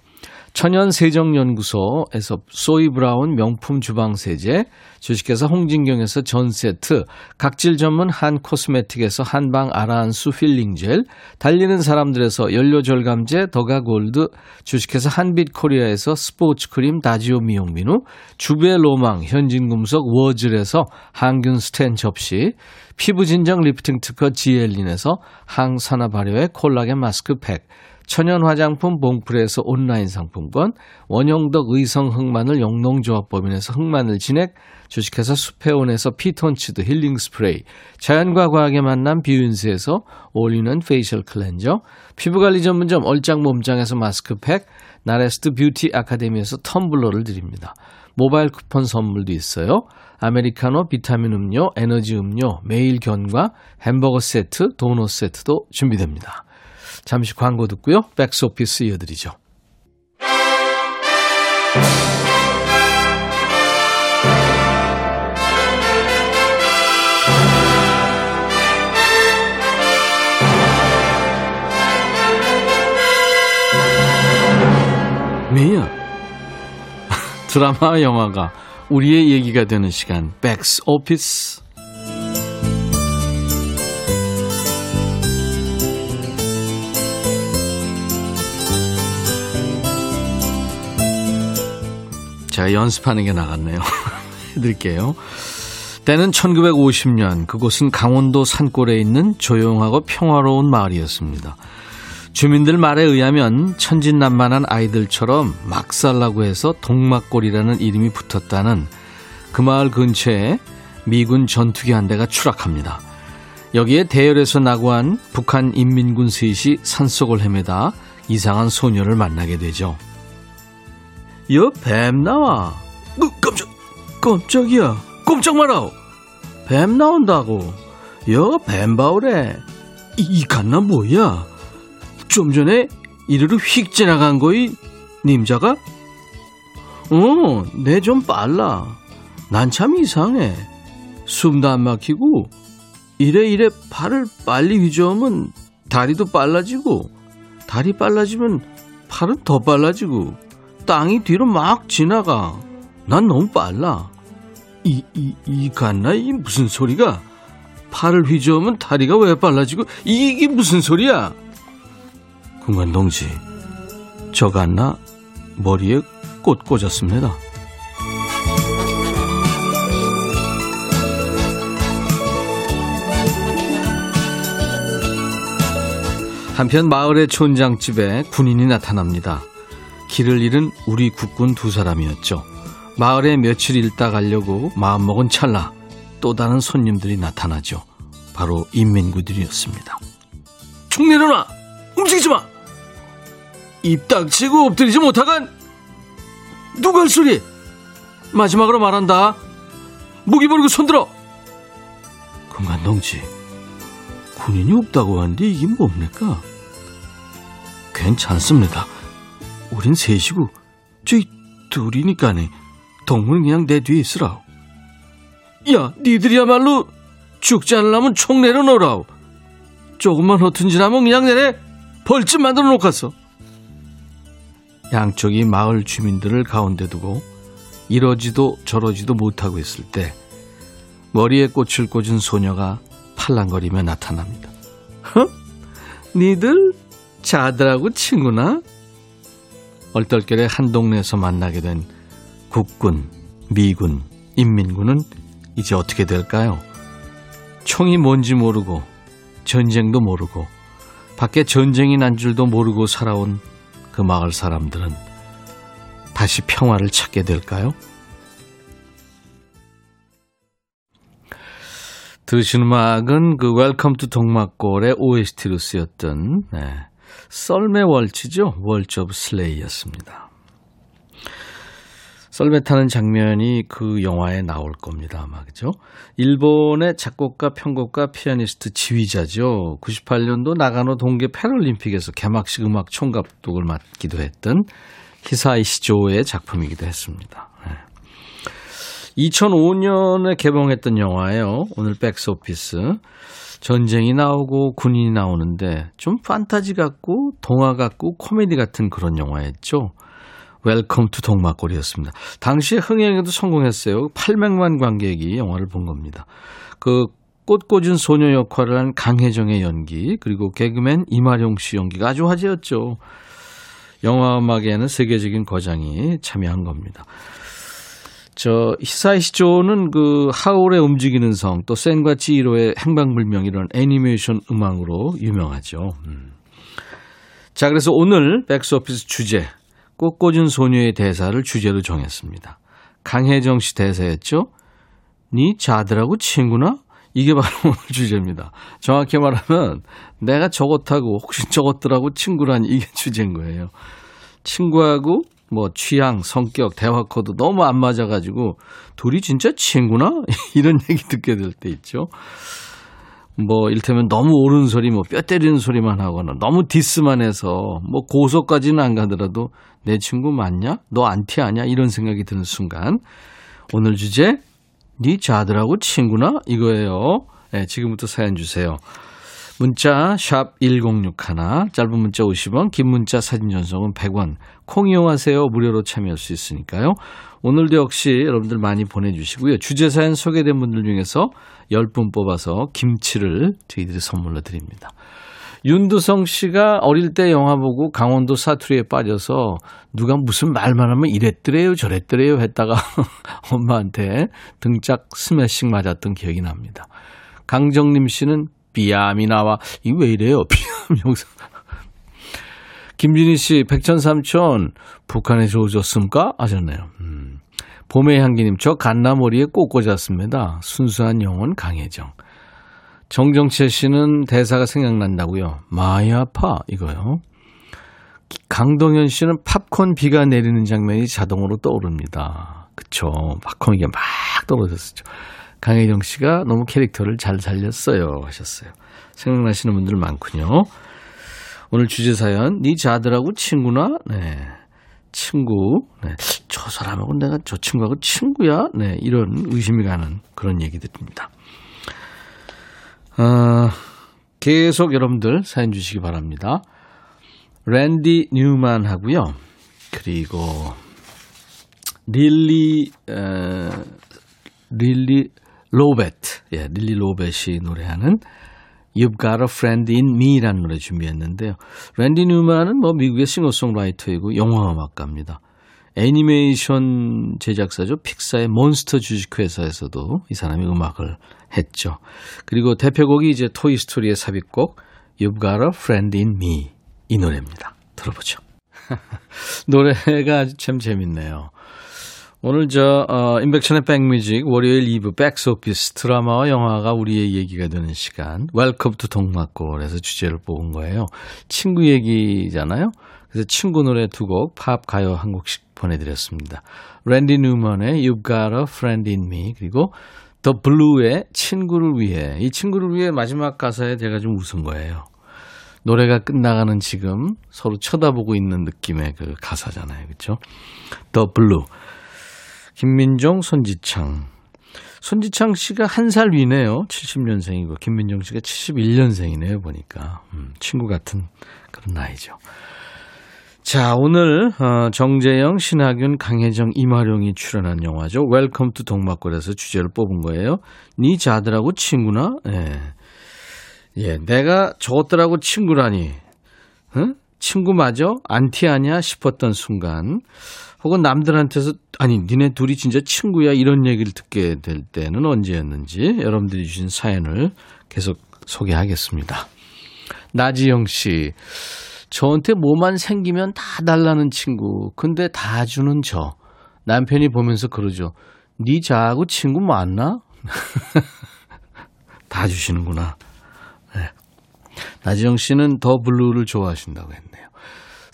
천연세정연구소에서 0.55 2.37
소이브라운 2.47 3.35
명품 3.35 3.81
주방세제, 3.81 4.63
주식회사 5.01 5.47
홍진경에서 5.47 6.21
전세트, 6.21 7.03
각질 7.37 7.75
전문 7.75 8.09
한 8.09 8.39
코스메틱에서 8.39 9.23
한방 9.23 9.69
아라한수 9.73 10.31
필링젤, 10.31 11.03
달리는 11.39 11.77
사람들에서 11.79 12.53
연료절감제 12.53 13.47
더가골드, 13.51 14.29
주식회사 14.63 15.09
한빛코리아에서 15.09 16.15
스포츠크림 16.15 17.01
다지오 17.01 17.41
미용비누, 17.41 18.03
주베로망 18.37 19.23
현진금속 19.23 20.07
워즐에서 20.07 20.85
항균 21.11 21.59
스텐 21.59 21.95
접시, 21.95 22.53
피부진정 22.95 23.59
리프팅 23.59 23.99
특허 24.01 24.29
지엘린에서 24.29 25.17
항산화 25.45 26.07
발효의 26.07 26.49
콜라겐 26.53 26.97
마스크팩, 26.97 27.67
천연 28.07 28.45
화장품 28.45 28.99
봉프레에서 28.99 29.61
온라인 29.65 30.07
상품권, 30.07 30.73
원형덕 31.07 31.67
의성 31.69 32.07
흑마늘 32.09 32.61
영농조합법인에서 32.61 33.73
흑마늘 33.73 34.19
진액, 34.19 34.53
주식회사 34.87 35.35
수페온에서 35.35 36.11
피톤치드 36.11 36.81
힐링 36.81 37.17
스프레이, 37.17 37.63
자연과 37.99 38.49
과학의 38.49 38.81
만남 38.81 39.21
비윤세에서 39.21 40.03
올리는 40.33 40.79
facial 40.79 41.23
cleanser, 41.23 41.81
피부관리 42.15 42.61
전문점 42.61 43.03
얼짱 43.03 43.41
몸짱에서 43.41 43.95
마스크팩, 43.95 44.65
나레스트 45.03 45.51
뷰티 45.51 45.91
아카데미에서 45.93 46.57
텀블러를 46.57 47.25
드립니다. 47.25 47.73
모바일 48.15 48.49
쿠폰 48.49 48.85
선물도 48.85 49.33
있어요. 49.33 49.87
아메리카노, 50.19 50.87
비타민 50.87 51.33
음료, 51.33 51.69
에너지 51.75 52.15
음료, 52.15 52.59
매일 52.63 52.99
견과, 52.99 53.51
햄버거 53.81 54.19
세트, 54.19 54.75
도넛 54.77 55.09
세트도 55.09 55.65
준비됩니다. 55.71 56.45
잠시 57.03 57.35
광고 57.35 57.67
듣고요. 57.67 58.03
백스 58.15 58.45
오피스 58.45 58.83
이어드리죠. 58.83 59.31
왜요? 75.53 75.87
드라마 77.47 78.01
영화가 78.01 78.51
우리의 78.89 79.31
얘기가 79.31 79.65
되는 79.65 79.89
시간 79.89 80.33
백스 80.41 80.81
오피스 80.85 81.64
제가 92.55 92.71
연습하는 92.71 93.25
게 93.25 93.33
나갔네요. 93.33 93.79
해드릴게요. 94.55 95.13
때는 96.05 96.31
1950년 96.31 97.47
그곳은 97.47 97.91
강원도 97.91 98.45
산골에 98.45 98.97
있는 98.97 99.37
조용하고 99.37 100.01
평화로운 100.05 100.69
마을이었습니다. 100.69 101.57
주민들 102.31 102.77
말에 102.77 103.03
의하면 103.03 103.75
천진난만한 103.77 104.63
아이들처럼 104.69 105.53
막 105.65 105.91
살라고 105.91 106.45
해서 106.45 106.73
동막골이라는 106.79 107.81
이름이 107.81 108.11
붙었다는 108.11 108.87
그 109.51 109.61
마을 109.61 109.91
근처에 109.91 110.59
미군 111.03 111.47
전투기 111.47 111.91
한 111.91 112.07
대가 112.07 112.25
추락합니다. 112.25 113.01
여기에 113.73 114.05
대열에서 114.05 114.59
나고한 114.59 115.19
북한 115.33 115.73
인민군 115.75 116.29
셋이 116.29 116.77
산속을 116.83 117.41
헤매다 117.41 117.91
이상한 118.29 118.69
소녀를 118.69 119.17
만나게 119.17 119.57
되죠. 119.57 119.97
여뱀 121.51 122.23
나와. 122.23 122.73
어, 123.21 123.29
깜짝, 123.41 123.69
깜짝이야. 124.21 124.97
꼼짝 125.25 125.55
마라. 125.55 125.89
뱀 126.67 126.97
나온다고. 126.97 127.73
여뱀 128.27 128.95
바오래. 128.97 129.57
이, 130.17 130.21
이 130.21 130.43
갓나 130.45 130.79
뭐야? 130.81 131.45
좀 132.27 132.51
전에 132.51 132.87
이리로 133.27 133.57
휙 133.57 133.91
지나간 133.91 134.39
거이 134.39 134.71
님자가? 135.25 135.75
어, 137.11 137.63
내 137.83 137.99
좀 138.01 138.21
빨라. 138.21 138.85
난 139.51 139.69
참 139.69 139.95
이상해. 139.97 140.55
숨도 141.27 141.67
안 141.69 141.81
막히고 141.81 142.49
이래 143.17 143.47
이래 143.47 143.69
팔을 143.89 144.25
빨리 144.45 144.77
휘저으면 144.77 145.51
다리도 145.89 146.25
빨라지고 146.25 147.09
다리 147.67 147.93
빨라지면 147.93 148.61
팔은 149.09 149.37
더 149.43 149.59
빨라지고 149.59 150.35
땅이 150.85 151.23
뒤로 151.23 151.45
막 151.45 151.89
지나가. 151.89 152.55
난 153.05 153.27
너무 153.27 153.47
빨라. 153.49 154.09
이, 154.83 155.03
이, 155.13 155.33
이 155.45 155.69
갓나, 155.73 156.13
이 156.13 156.31
무슨 156.31 156.67
소리가? 156.67 157.21
팔을 157.91 158.25
휘저으면 158.25 158.77
다리가 158.77 159.17
왜 159.17 159.35
빨라지고, 159.35 159.83
이게 160.03 160.47
무슨 160.47 160.81
소리야? 160.81 161.33
군관 162.61 162.91
동지, 162.91 163.27
저 164.31 164.49
갓나 164.49 164.97
머리에 165.55 166.01
꽃 166.41 166.63
꽂았습니다. 166.63 167.33
한편 176.55 176.87
마을의 176.87 177.27
촌장집에 177.27 178.23
군인이 178.31 178.65
나타납니다. 178.67 179.41
길을 180.15 180.41
잃은 180.41 180.71
우리 180.85 181.09
국군 181.09 181.55
두 181.55 181.69
사람이었죠. 181.69 182.41
마을에 182.97 183.35
며칠 183.35 183.75
있다 183.75 184.11
가려고 184.11 184.71
마음먹은 184.77 185.27
찰나 185.27 185.73
또 186.21 186.33
다른 186.33 186.61
손님들이 186.61 187.17
나타나죠. 187.17 187.83
바로 188.33 188.65
인민구들이었습니다. 188.71 189.99
총 190.87 191.09
내려놔! 191.09 191.45
움직이지 191.97 192.29
마! 192.29 192.45
입 193.83 194.07
닥치고 194.07 194.67
엎드리지 194.67 194.99
못하간 194.99 195.49
누가 196.77 197.01
할 197.01 197.09
소리? 197.09 197.41
마지막으로 198.31 198.79
말한다. 198.79 199.35
무기 200.23 200.47
버리고 200.47 200.69
손들어! 200.69 201.09
금관 202.53 202.81
동지, 202.83 203.21
군인이 204.35 204.71
없다고 204.77 205.21
하는데 205.21 205.45
이게 205.45 205.67
뭡니까? 205.67 206.41
괜찮습니다. 207.93 208.94
우린 209.75 209.93
셋이고 209.93 210.49
저희 211.05 211.29
둘이니까네 211.69 212.49
동물 213.05 213.41
그냥 213.41 213.65
내 213.65 213.79
뒤에 213.79 213.99
있으라 213.99 214.41
야 215.73 215.93
니들이야말로 215.99 216.87
죽지 217.39 217.75
않으려면 217.75 218.15
총 218.15 218.41
내려놓으라 218.41 219.01
조금만 219.97 220.39
허튼짓하면 220.39 221.03
그냥 221.03 221.25
내래 221.25 221.55
벌집 222.05 222.41
만들어 222.41 222.69
놓겠어 222.69 223.13
양쪽이 224.93 225.45
마을 225.45 225.83
주민들을 225.83 226.43
가운데 226.43 226.87
두고 226.87 227.21
이러지도 227.89 228.57
저러지도 228.65 229.13
못하고 229.13 229.59
있을 229.59 229.83
때 229.85 230.13
머리에 231.11 231.47
꽃을 231.47 231.87
꽂은 231.89 232.19
소녀가 232.19 232.79
팔랑거리며 233.15 233.83
나타납니다. 233.83 234.49
허? 235.15 235.27
니들 236.15 236.73
자들하고 237.21 237.91
친구나? 237.91 238.61
얼떨결에 239.95 240.47
한 240.49 240.73
동네에서 240.73 241.15
만나게 241.15 241.61
된 241.61 241.85
국군, 242.49 243.09
미군, 243.49 244.03
인민군은 244.35 244.97
이제 245.55 245.73
어떻게 245.73 246.03
될까요? 246.03 246.59
총이 247.63 247.97
뭔지 247.97 248.35
모르고 248.35 248.83
전쟁도 249.45 250.01
모르고 250.01 250.47
밖에 251.15 251.45
전쟁이 251.45 251.95
난 251.95 252.17
줄도 252.17 252.45
모르고 252.45 252.87
살아온 252.87 253.39
그 253.93 254.01
마을 254.01 254.33
사람들은 254.33 254.89
다시 256.13 256.41
평화를 256.41 256.89
찾게 256.89 257.23
될까요? 257.23 257.71
들으신 262.25 262.63
음악은 262.63 263.37
그 263.37 263.53
웰컴 263.53 263.93
투 263.93 264.09
동막골의 264.09 264.95
OST로 264.97 265.57
쓰였던 265.57 266.41
네, 266.51 266.59
썰매 267.29 267.81
왈츠죠. 267.81 268.55
Waltz 268.61 269.01
of 269.01 269.13
Sleigh였습니다. 269.13 270.29
썰매 272.35 272.63
타는 272.65 272.89
장면이 272.89 273.63
그 273.69 274.03
영화에 274.03 274.41
나올 274.41 274.73
겁니다. 274.73 275.21
아마 275.23 275.45
그죠? 275.45 275.71
일본의 276.17 276.97
작곡가, 276.97 277.51
편곡가, 277.51 278.07
피아니스트, 278.07 278.73
지휘자죠. 278.73 279.77
98년도 279.79 280.57
나가노 280.57 280.97
동계 280.97 281.27
패럴림픽에서 281.33 282.11
개막식 282.11 282.65
음악 282.65 282.91
총감독을 282.91 283.63
맡기도 283.63 284.17
했던 284.19 284.65
히사이시 285.23 285.63
조의 285.63 286.25
작품이기도 286.25 286.85
했습니다. 286.85 287.47
네. 287.65 287.71
2005년에 289.17 290.35
개봉했던 290.37 290.97
영화예요. 290.97 291.67
오늘 291.77 291.95
백스 291.97 292.31
오피스. 292.31 292.77
전쟁이 293.65 294.13
나오고 294.13 294.73
군인이 294.75 295.09
나오는데 295.09 295.89
좀 295.97 296.17
판타지 296.21 296.75
같고 296.75 297.31
동화 297.41 297.73
같고 297.73 298.15
코미디 298.17 298.55
같은 298.55 298.91
그런 298.91 299.17
영화였죠. 299.17 299.89
웰컴 300.63 301.07
투 301.11 301.23
동막골이었습니다. 301.23 302.11
당시에 302.39 302.77
흥행에도 302.77 303.31
성공했어요. 303.31 304.09
800만 304.09 304.79
관객이 304.79 305.35
영화를 305.39 305.65
본 305.67 305.85
겁니다. 305.85 306.27
그 306.79 307.05
꽃 307.45 307.67
꽂은 307.67 307.95
소녀 307.95 308.33
역할을 308.33 308.75
한 308.75 308.93
강혜정의 308.95 309.61
연기 309.61 310.17
그리고 310.19 310.49
개그맨 310.49 311.05
이마룡 311.07 311.57
씨 311.59 311.77
연기가 311.77 312.09
아주 312.09 312.27
화제였죠. 312.27 312.97
영화 314.03 314.37
음악에는 314.39 314.87
세계적인 314.87 315.45
거장이 315.45 316.17
참여한 316.21 316.63
겁니다. 316.63 317.03
저 318.35 318.75
히사이 318.81 319.21
시조는 319.21 319.91
그 319.91 320.29
하울의 320.33 320.79
움직이는 320.81 321.31
성 321.33 321.61
또 321.65 321.73
센과 321.73 322.15
지히로의 322.15 322.75
행방불명 322.77 323.45
이런 323.45 323.67
애니메이션 323.73 324.41
음악으로 324.51 325.15
유명하죠. 325.19 325.93
음. 326.05 326.33
자 327.53 327.69
그래서 327.69 327.91
오늘 327.93 328.43
백스오피스 328.45 329.07
주제 329.07 329.45
꽃꽂은 329.97 330.47
소녀의 330.47 330.93
대사를 330.93 331.41
주제로 331.43 331.81
정했습니다. 331.81 332.59
강혜정 333.05 333.59
씨 333.59 333.75
대사였죠. 333.75 334.47
네 335.31 335.53
자들하고 335.57 336.17
친구나? 336.17 336.77
이게 337.13 337.33
바로 337.33 337.45
오늘 337.63 337.77
주제입니다. 337.93 338.51
정확히 338.81 339.17
말하면 339.17 339.81
내가 340.19 340.49
저것하고 340.49 341.19
혹시 341.21 341.49
저것들하고 341.49 342.11
친구라니 342.13 342.67
이게 342.67 342.85
주제인 342.93 343.33
거예요. 343.33 343.69
친구하고 344.43 345.21
뭐 345.51 345.69
취향, 345.73 346.21
성격, 346.23 346.75
대화 346.75 347.03
코드 347.03 347.33
너무 347.37 347.63
안 347.63 347.79
맞아가지고 347.79 348.57
둘이 348.95 349.21
진짜 349.21 349.51
친구나? 349.55 350.09
이런 350.55 350.79
얘기 350.89 351.03
듣게 351.03 351.35
될 351.35 351.51
때 351.51 351.69
있죠. 351.69 352.07
뭐 353.37 353.69
일테면 353.69 354.07
너무 354.07 354.31
옳은 354.33 354.67
소리, 354.67 354.89
뭐 354.91 355.03
뼈 355.03 355.21
때리는 355.21 355.57
소리만 355.57 355.99
하거나 355.99 356.33
너무 356.39 356.67
diss만 356.67 357.21
해서 357.21 357.79
뭐 357.83 358.01
고소까지는 358.09 358.81
안 358.81 358.95
가더라도 358.95 359.49
내 359.83 359.97
친구 359.97 360.31
맞냐? 360.31 360.77
너 360.89 361.05
안티 361.05 361.41
아냐? 361.41 361.65
이런 361.65 361.89
생각이 361.89 362.23
드는 362.23 362.43
순간 362.43 362.99
오늘 363.73 363.95
주제 363.95 364.37
니 364.97 365.17
쟈들하고 365.17 365.77
친구나 365.79 366.39
이거예요. 366.45 367.25
네, 367.51 367.65
지금부터 367.65 368.07
사연 368.07 368.35
주세요. 368.35 368.77
문자 369.57 370.17
샵 370.17 370.59
1061, 370.59 371.71
짧은 371.71 371.91
문자 371.91 372.23
50원, 372.23 372.71
긴 372.71 372.89
문자 372.89 373.21
사진 373.21 373.49
전송은 373.49 373.93
100원. 373.93 374.35
콩 374.65 374.89
이용하세요. 374.89 375.47
무료로 375.47 375.83
참여할 375.83 376.17
수 376.17 376.33
있으니까요. 376.33 376.95
오늘도 377.41 377.77
역시 377.77 378.09
여러분들 378.25 378.57
많이 378.57 378.83
보내주시고요. 378.83 379.59
주제 379.59 379.89
사연 379.89 380.13
소개된 380.13 380.59
분들 380.59 380.83
중에서 380.83 381.29
10분 381.71 382.13
뽑아서 382.13 382.67
김치를 382.73 383.53
저희들이 383.69 384.01
선물로 384.01 384.41
드립니다. 384.41 384.89
윤두성 385.63 386.25
씨가 386.25 386.79
어릴 386.81 387.13
때 387.13 387.31
영화 387.31 387.55
보고 387.55 387.91
강원도 387.91 388.35
사투리에 388.35 388.83
빠져서 388.89 389.55
누가 389.93 390.15
무슨 390.17 390.51
말만 390.51 390.91
하면 390.91 391.09
이랬더래요 391.09 391.73
저랬더래요 391.73 392.39
했다가 392.39 392.75
엄마한테 393.51 394.27
등짝 394.59 395.07
스매싱 395.15 395.69
맞았던 395.69 396.13
기억이 396.13 396.41
납니다. 396.41 396.83
강정림 397.47 398.07
씨는 398.07 398.47
비암이 398.75 399.25
나와. 399.25 399.57
이거 399.83 399.99
왜 400.01 400.11
이래요? 400.11 400.43
비암 400.51 400.99
영상. 401.05 401.27
김진희 402.97 403.35
씨, 403.37 403.63
백천삼촌, 403.67 404.71
북한에서 405.07 405.59
오셨습니까? 405.59 406.33
하셨네요. 406.37 406.77
음. 407.01 407.39
봄의 407.89 408.19
향기님, 408.19 408.57
저 408.59 408.75
갓나머리에 408.75 409.45
꼭 409.51 409.69
꽂았습니다. 409.69 410.59
순수한 410.61 411.21
영혼 411.21 411.55
강혜정. 411.55 412.11
정정채 413.09 413.67
씨는 413.67 414.25
대사가 414.25 414.65
생각난다고요. 414.65 415.59
많이 415.69 416.13
아파, 416.13 416.59
이거요. 416.67 417.21
강동현 418.49 419.07
씨는 419.07 419.37
팝콘 419.43 419.95
비가 419.95 420.25
내리는 420.25 420.65
장면이 420.65 421.07
자동으로 421.07 421.57
떠오릅니다. 421.57 422.69
그쵸. 422.75 423.11
팝콘이 423.43 423.79
막 423.81 424.47
떨어졌었죠. 424.47 425.03
강혜정 425.65 426.01
씨가 426.03 426.43
너무 426.47 426.63
캐릭터를 426.67 427.17
잘 427.17 427.39
살렸어요 427.39 428.21
하셨어요. 428.23 428.71
생각나시는 429.13 429.73
분들 429.73 429.95
많군요. 429.97 430.45
오늘 431.71 431.87
주제 431.87 432.13
사연 432.13 432.61
네 432.61 432.75
자들하고 432.75 433.33
친구나? 433.33 433.97
네. 434.05 434.37
친구. 435.11 435.87
네. 436.03 436.13
저 436.49 436.69
사람하고 436.69 437.15
내가 437.17 437.39
저 437.45 437.57
친구하고 437.57 437.95
친구야? 437.99 438.67
네. 438.75 438.95
이런 439.01 439.45
의심이 439.47 439.83
가는 439.83 440.19
그런 440.35 440.61
얘기들입니다. 440.61 441.31
아, 443.17 443.71
계속 444.39 444.93
여러분들 444.93 445.45
사연 445.45 445.71
주시기 445.71 445.99
바랍니다. 445.99 446.61
랜디 447.65 448.27
뉴만 448.31 448.85
하고요. 448.85 449.33
그리고 449.91 450.37
릴리 452.05 452.91
에, 453.09 453.69
릴리 454.69 455.29
로베트, 455.75 456.39
예, 456.53 456.69
릴리 456.71 456.95
로벳이 456.95 457.59
노래하는 457.61 458.19
You've 458.95 459.19
Got 459.19 459.41
a 459.41 459.47
Friend 459.49 459.91
in 459.91 460.15
Me라는 460.15 460.61
노래 460.61 460.77
준비했는데요. 460.77 461.55
랜디 461.97 462.25
뉴만은 462.27 462.79
뭐 462.79 462.93
미국의 462.93 463.25
싱어송라이터이고 463.25 464.37
영화 464.37 464.71
음악가입니다. 464.71 465.41
애니메이션 465.97 467.35
제작사죠. 467.41 467.97
픽사의 467.97 468.47
몬스터 468.47 468.99
주식회사에서도 468.99 470.21
이 470.29 470.33
사람이 470.33 470.65
음악을 470.65 471.17
했죠. 471.57 471.97
그리고 472.45 472.75
대표곡이 472.75 473.29
이제 473.29 473.49
토이스토리의 473.53 474.15
삽입곡 474.15 474.77
You've 475.19 475.41
Got 475.41 475.61
a 475.61 475.69
Friend 475.73 476.17
in 476.17 476.35
Me 476.35 476.71
이 477.09 477.17
노래입니다. 477.17 477.75
들어보죠. 477.97 478.39
노래가 479.67 480.45
참 480.57 480.79
재밌네요. 480.79 481.49
오늘 482.47 482.67
저 482.67 483.07
어, 483.09 483.41
임백천의 483.41 483.85
백뮤직 483.85 484.45
월요일 484.45 484.85
2부 484.85 485.15
백스오피스 485.15 485.93
드라마와 485.93 486.47
영화가 486.47 486.93
우리의 486.93 487.33
얘기가 487.33 487.67
되는 487.69 487.91
시간 487.95 488.45
웰컴 488.53 488.93
투 488.99 489.09
동막골에서 489.09 489.97
주제를 489.97 490.37
뽑은 490.45 490.71
거예요. 490.71 491.07
친구 491.47 491.87
얘기잖아요. 491.87 492.91
그래서 493.31 493.47
친구 493.47 493.81
노래 493.81 494.05
두 494.05 494.27
곡 494.27 494.53
팝 494.53 494.85
가요 494.85 495.15
한 495.15 495.31
곡씩 495.31 495.73
보내드렸습니다. 495.73 496.61
랜디 497.05 497.39
뉴먼의 497.39 498.07
You've 498.07 498.23
Got 498.23 498.55
a 498.55 498.65
Friend 498.67 499.09
in 499.09 499.25
Me 499.25 499.55
그리고 499.57 499.91
더 500.43 500.53
블루의 500.61 501.23
친구를 501.33 501.93
위해 501.97 502.37
이 502.39 502.51
친구를 502.51 502.93
위해 502.93 503.09
마지막 503.09 503.57
가사에 503.57 503.97
제가 503.97 504.19
좀 504.19 504.37
웃은 504.37 504.63
거예요. 504.63 505.05
노래가 505.81 506.19
끝나가는 506.19 506.79
지금 506.79 507.37
서로 507.49 507.77
쳐다보고 507.77 508.35
있는 508.35 508.65
느낌의 508.65 509.13
그 509.17 509.33
가사잖아요. 509.41 510.05
그렇죠? 510.05 510.37
더 511.11 511.31
블루 511.31 511.65
김민종, 512.75 513.41
손지창. 513.41 514.25
손지창 515.01 515.53
씨가 515.53 515.85
한 515.85 516.09
살 516.09 516.31
위네요. 516.33 516.85
70년생이고 516.89 517.79
김민종 517.79 518.21
씨가 518.21 518.39
71년생이네요. 518.39 519.61
보니까 519.61 520.21
음, 520.33 520.53
친구 520.59 520.87
같은 520.87 521.27
그런 521.71 521.93
나이죠. 521.93 522.37
자, 523.61 523.95
오늘 523.95 524.51
어, 524.59 524.89
정재영, 524.91 525.57
신하균, 525.57 526.17
강혜정, 526.17 526.71
이마룡이 526.75 527.33
출연한 527.33 527.83
영화죠. 527.83 528.23
웰컴 528.29 528.71
투 528.73 528.83
동막골에서 528.83 529.53
주제를 529.53 529.89
뽑은 529.95 530.21
거예요. 530.21 530.57
네 530.97 531.17
자들하고 531.17 531.71
친구나? 531.73 532.35
예. 532.47 532.79
예, 533.97 534.17
내가 534.17 534.73
저것들하고 534.79 535.39
친구라니. 535.39 536.11
응? 536.97 537.15
친구 537.47 537.75
맞아? 537.75 538.15
안티 538.27 538.67
아니야? 538.67 539.01
싶었던 539.01 539.53
순간. 539.53 540.19
혹은 540.83 541.03
남들한테서 541.03 541.73
아니 541.99 542.17
니네 542.17 542.55
둘이 542.55 542.75
진짜 542.75 542.99
친구야 543.05 543.53
이런 543.53 543.85
얘기를 543.85 544.11
듣게 544.13 544.55
될 544.63 544.81
때는 544.81 545.23
언제였는지 545.27 546.17
여러분들이 546.21 546.65
주신 546.65 546.89
사연을 546.89 547.51
계속 547.87 548.17
소개하겠습니다. 548.47 549.45
나지영 550.33 550.87
씨. 550.87 551.33
저한테 552.09 552.55
뭐만 552.55 552.97
생기면 552.97 553.53
다 553.53 553.61
달라는 553.85 554.31
친구. 554.31 554.89
근데 554.95 555.27
다 555.27 555.65
주는 555.65 556.01
저. 556.01 556.33
남편이 556.85 557.29
보면서 557.29 557.67
그러죠. 557.67 558.13
네 558.57 558.79
자하고 558.79 559.25
친구 559.27 559.59
맞나? 559.59 560.17
다 562.27 562.47
주시는구나. 562.47 563.17
네. 563.95 564.09
나지영 565.03 565.37
씨는 565.37 565.79
더 565.79 565.97
블루를 565.99 566.45
좋아하신다고 566.45 567.13
했네요. 567.13 567.34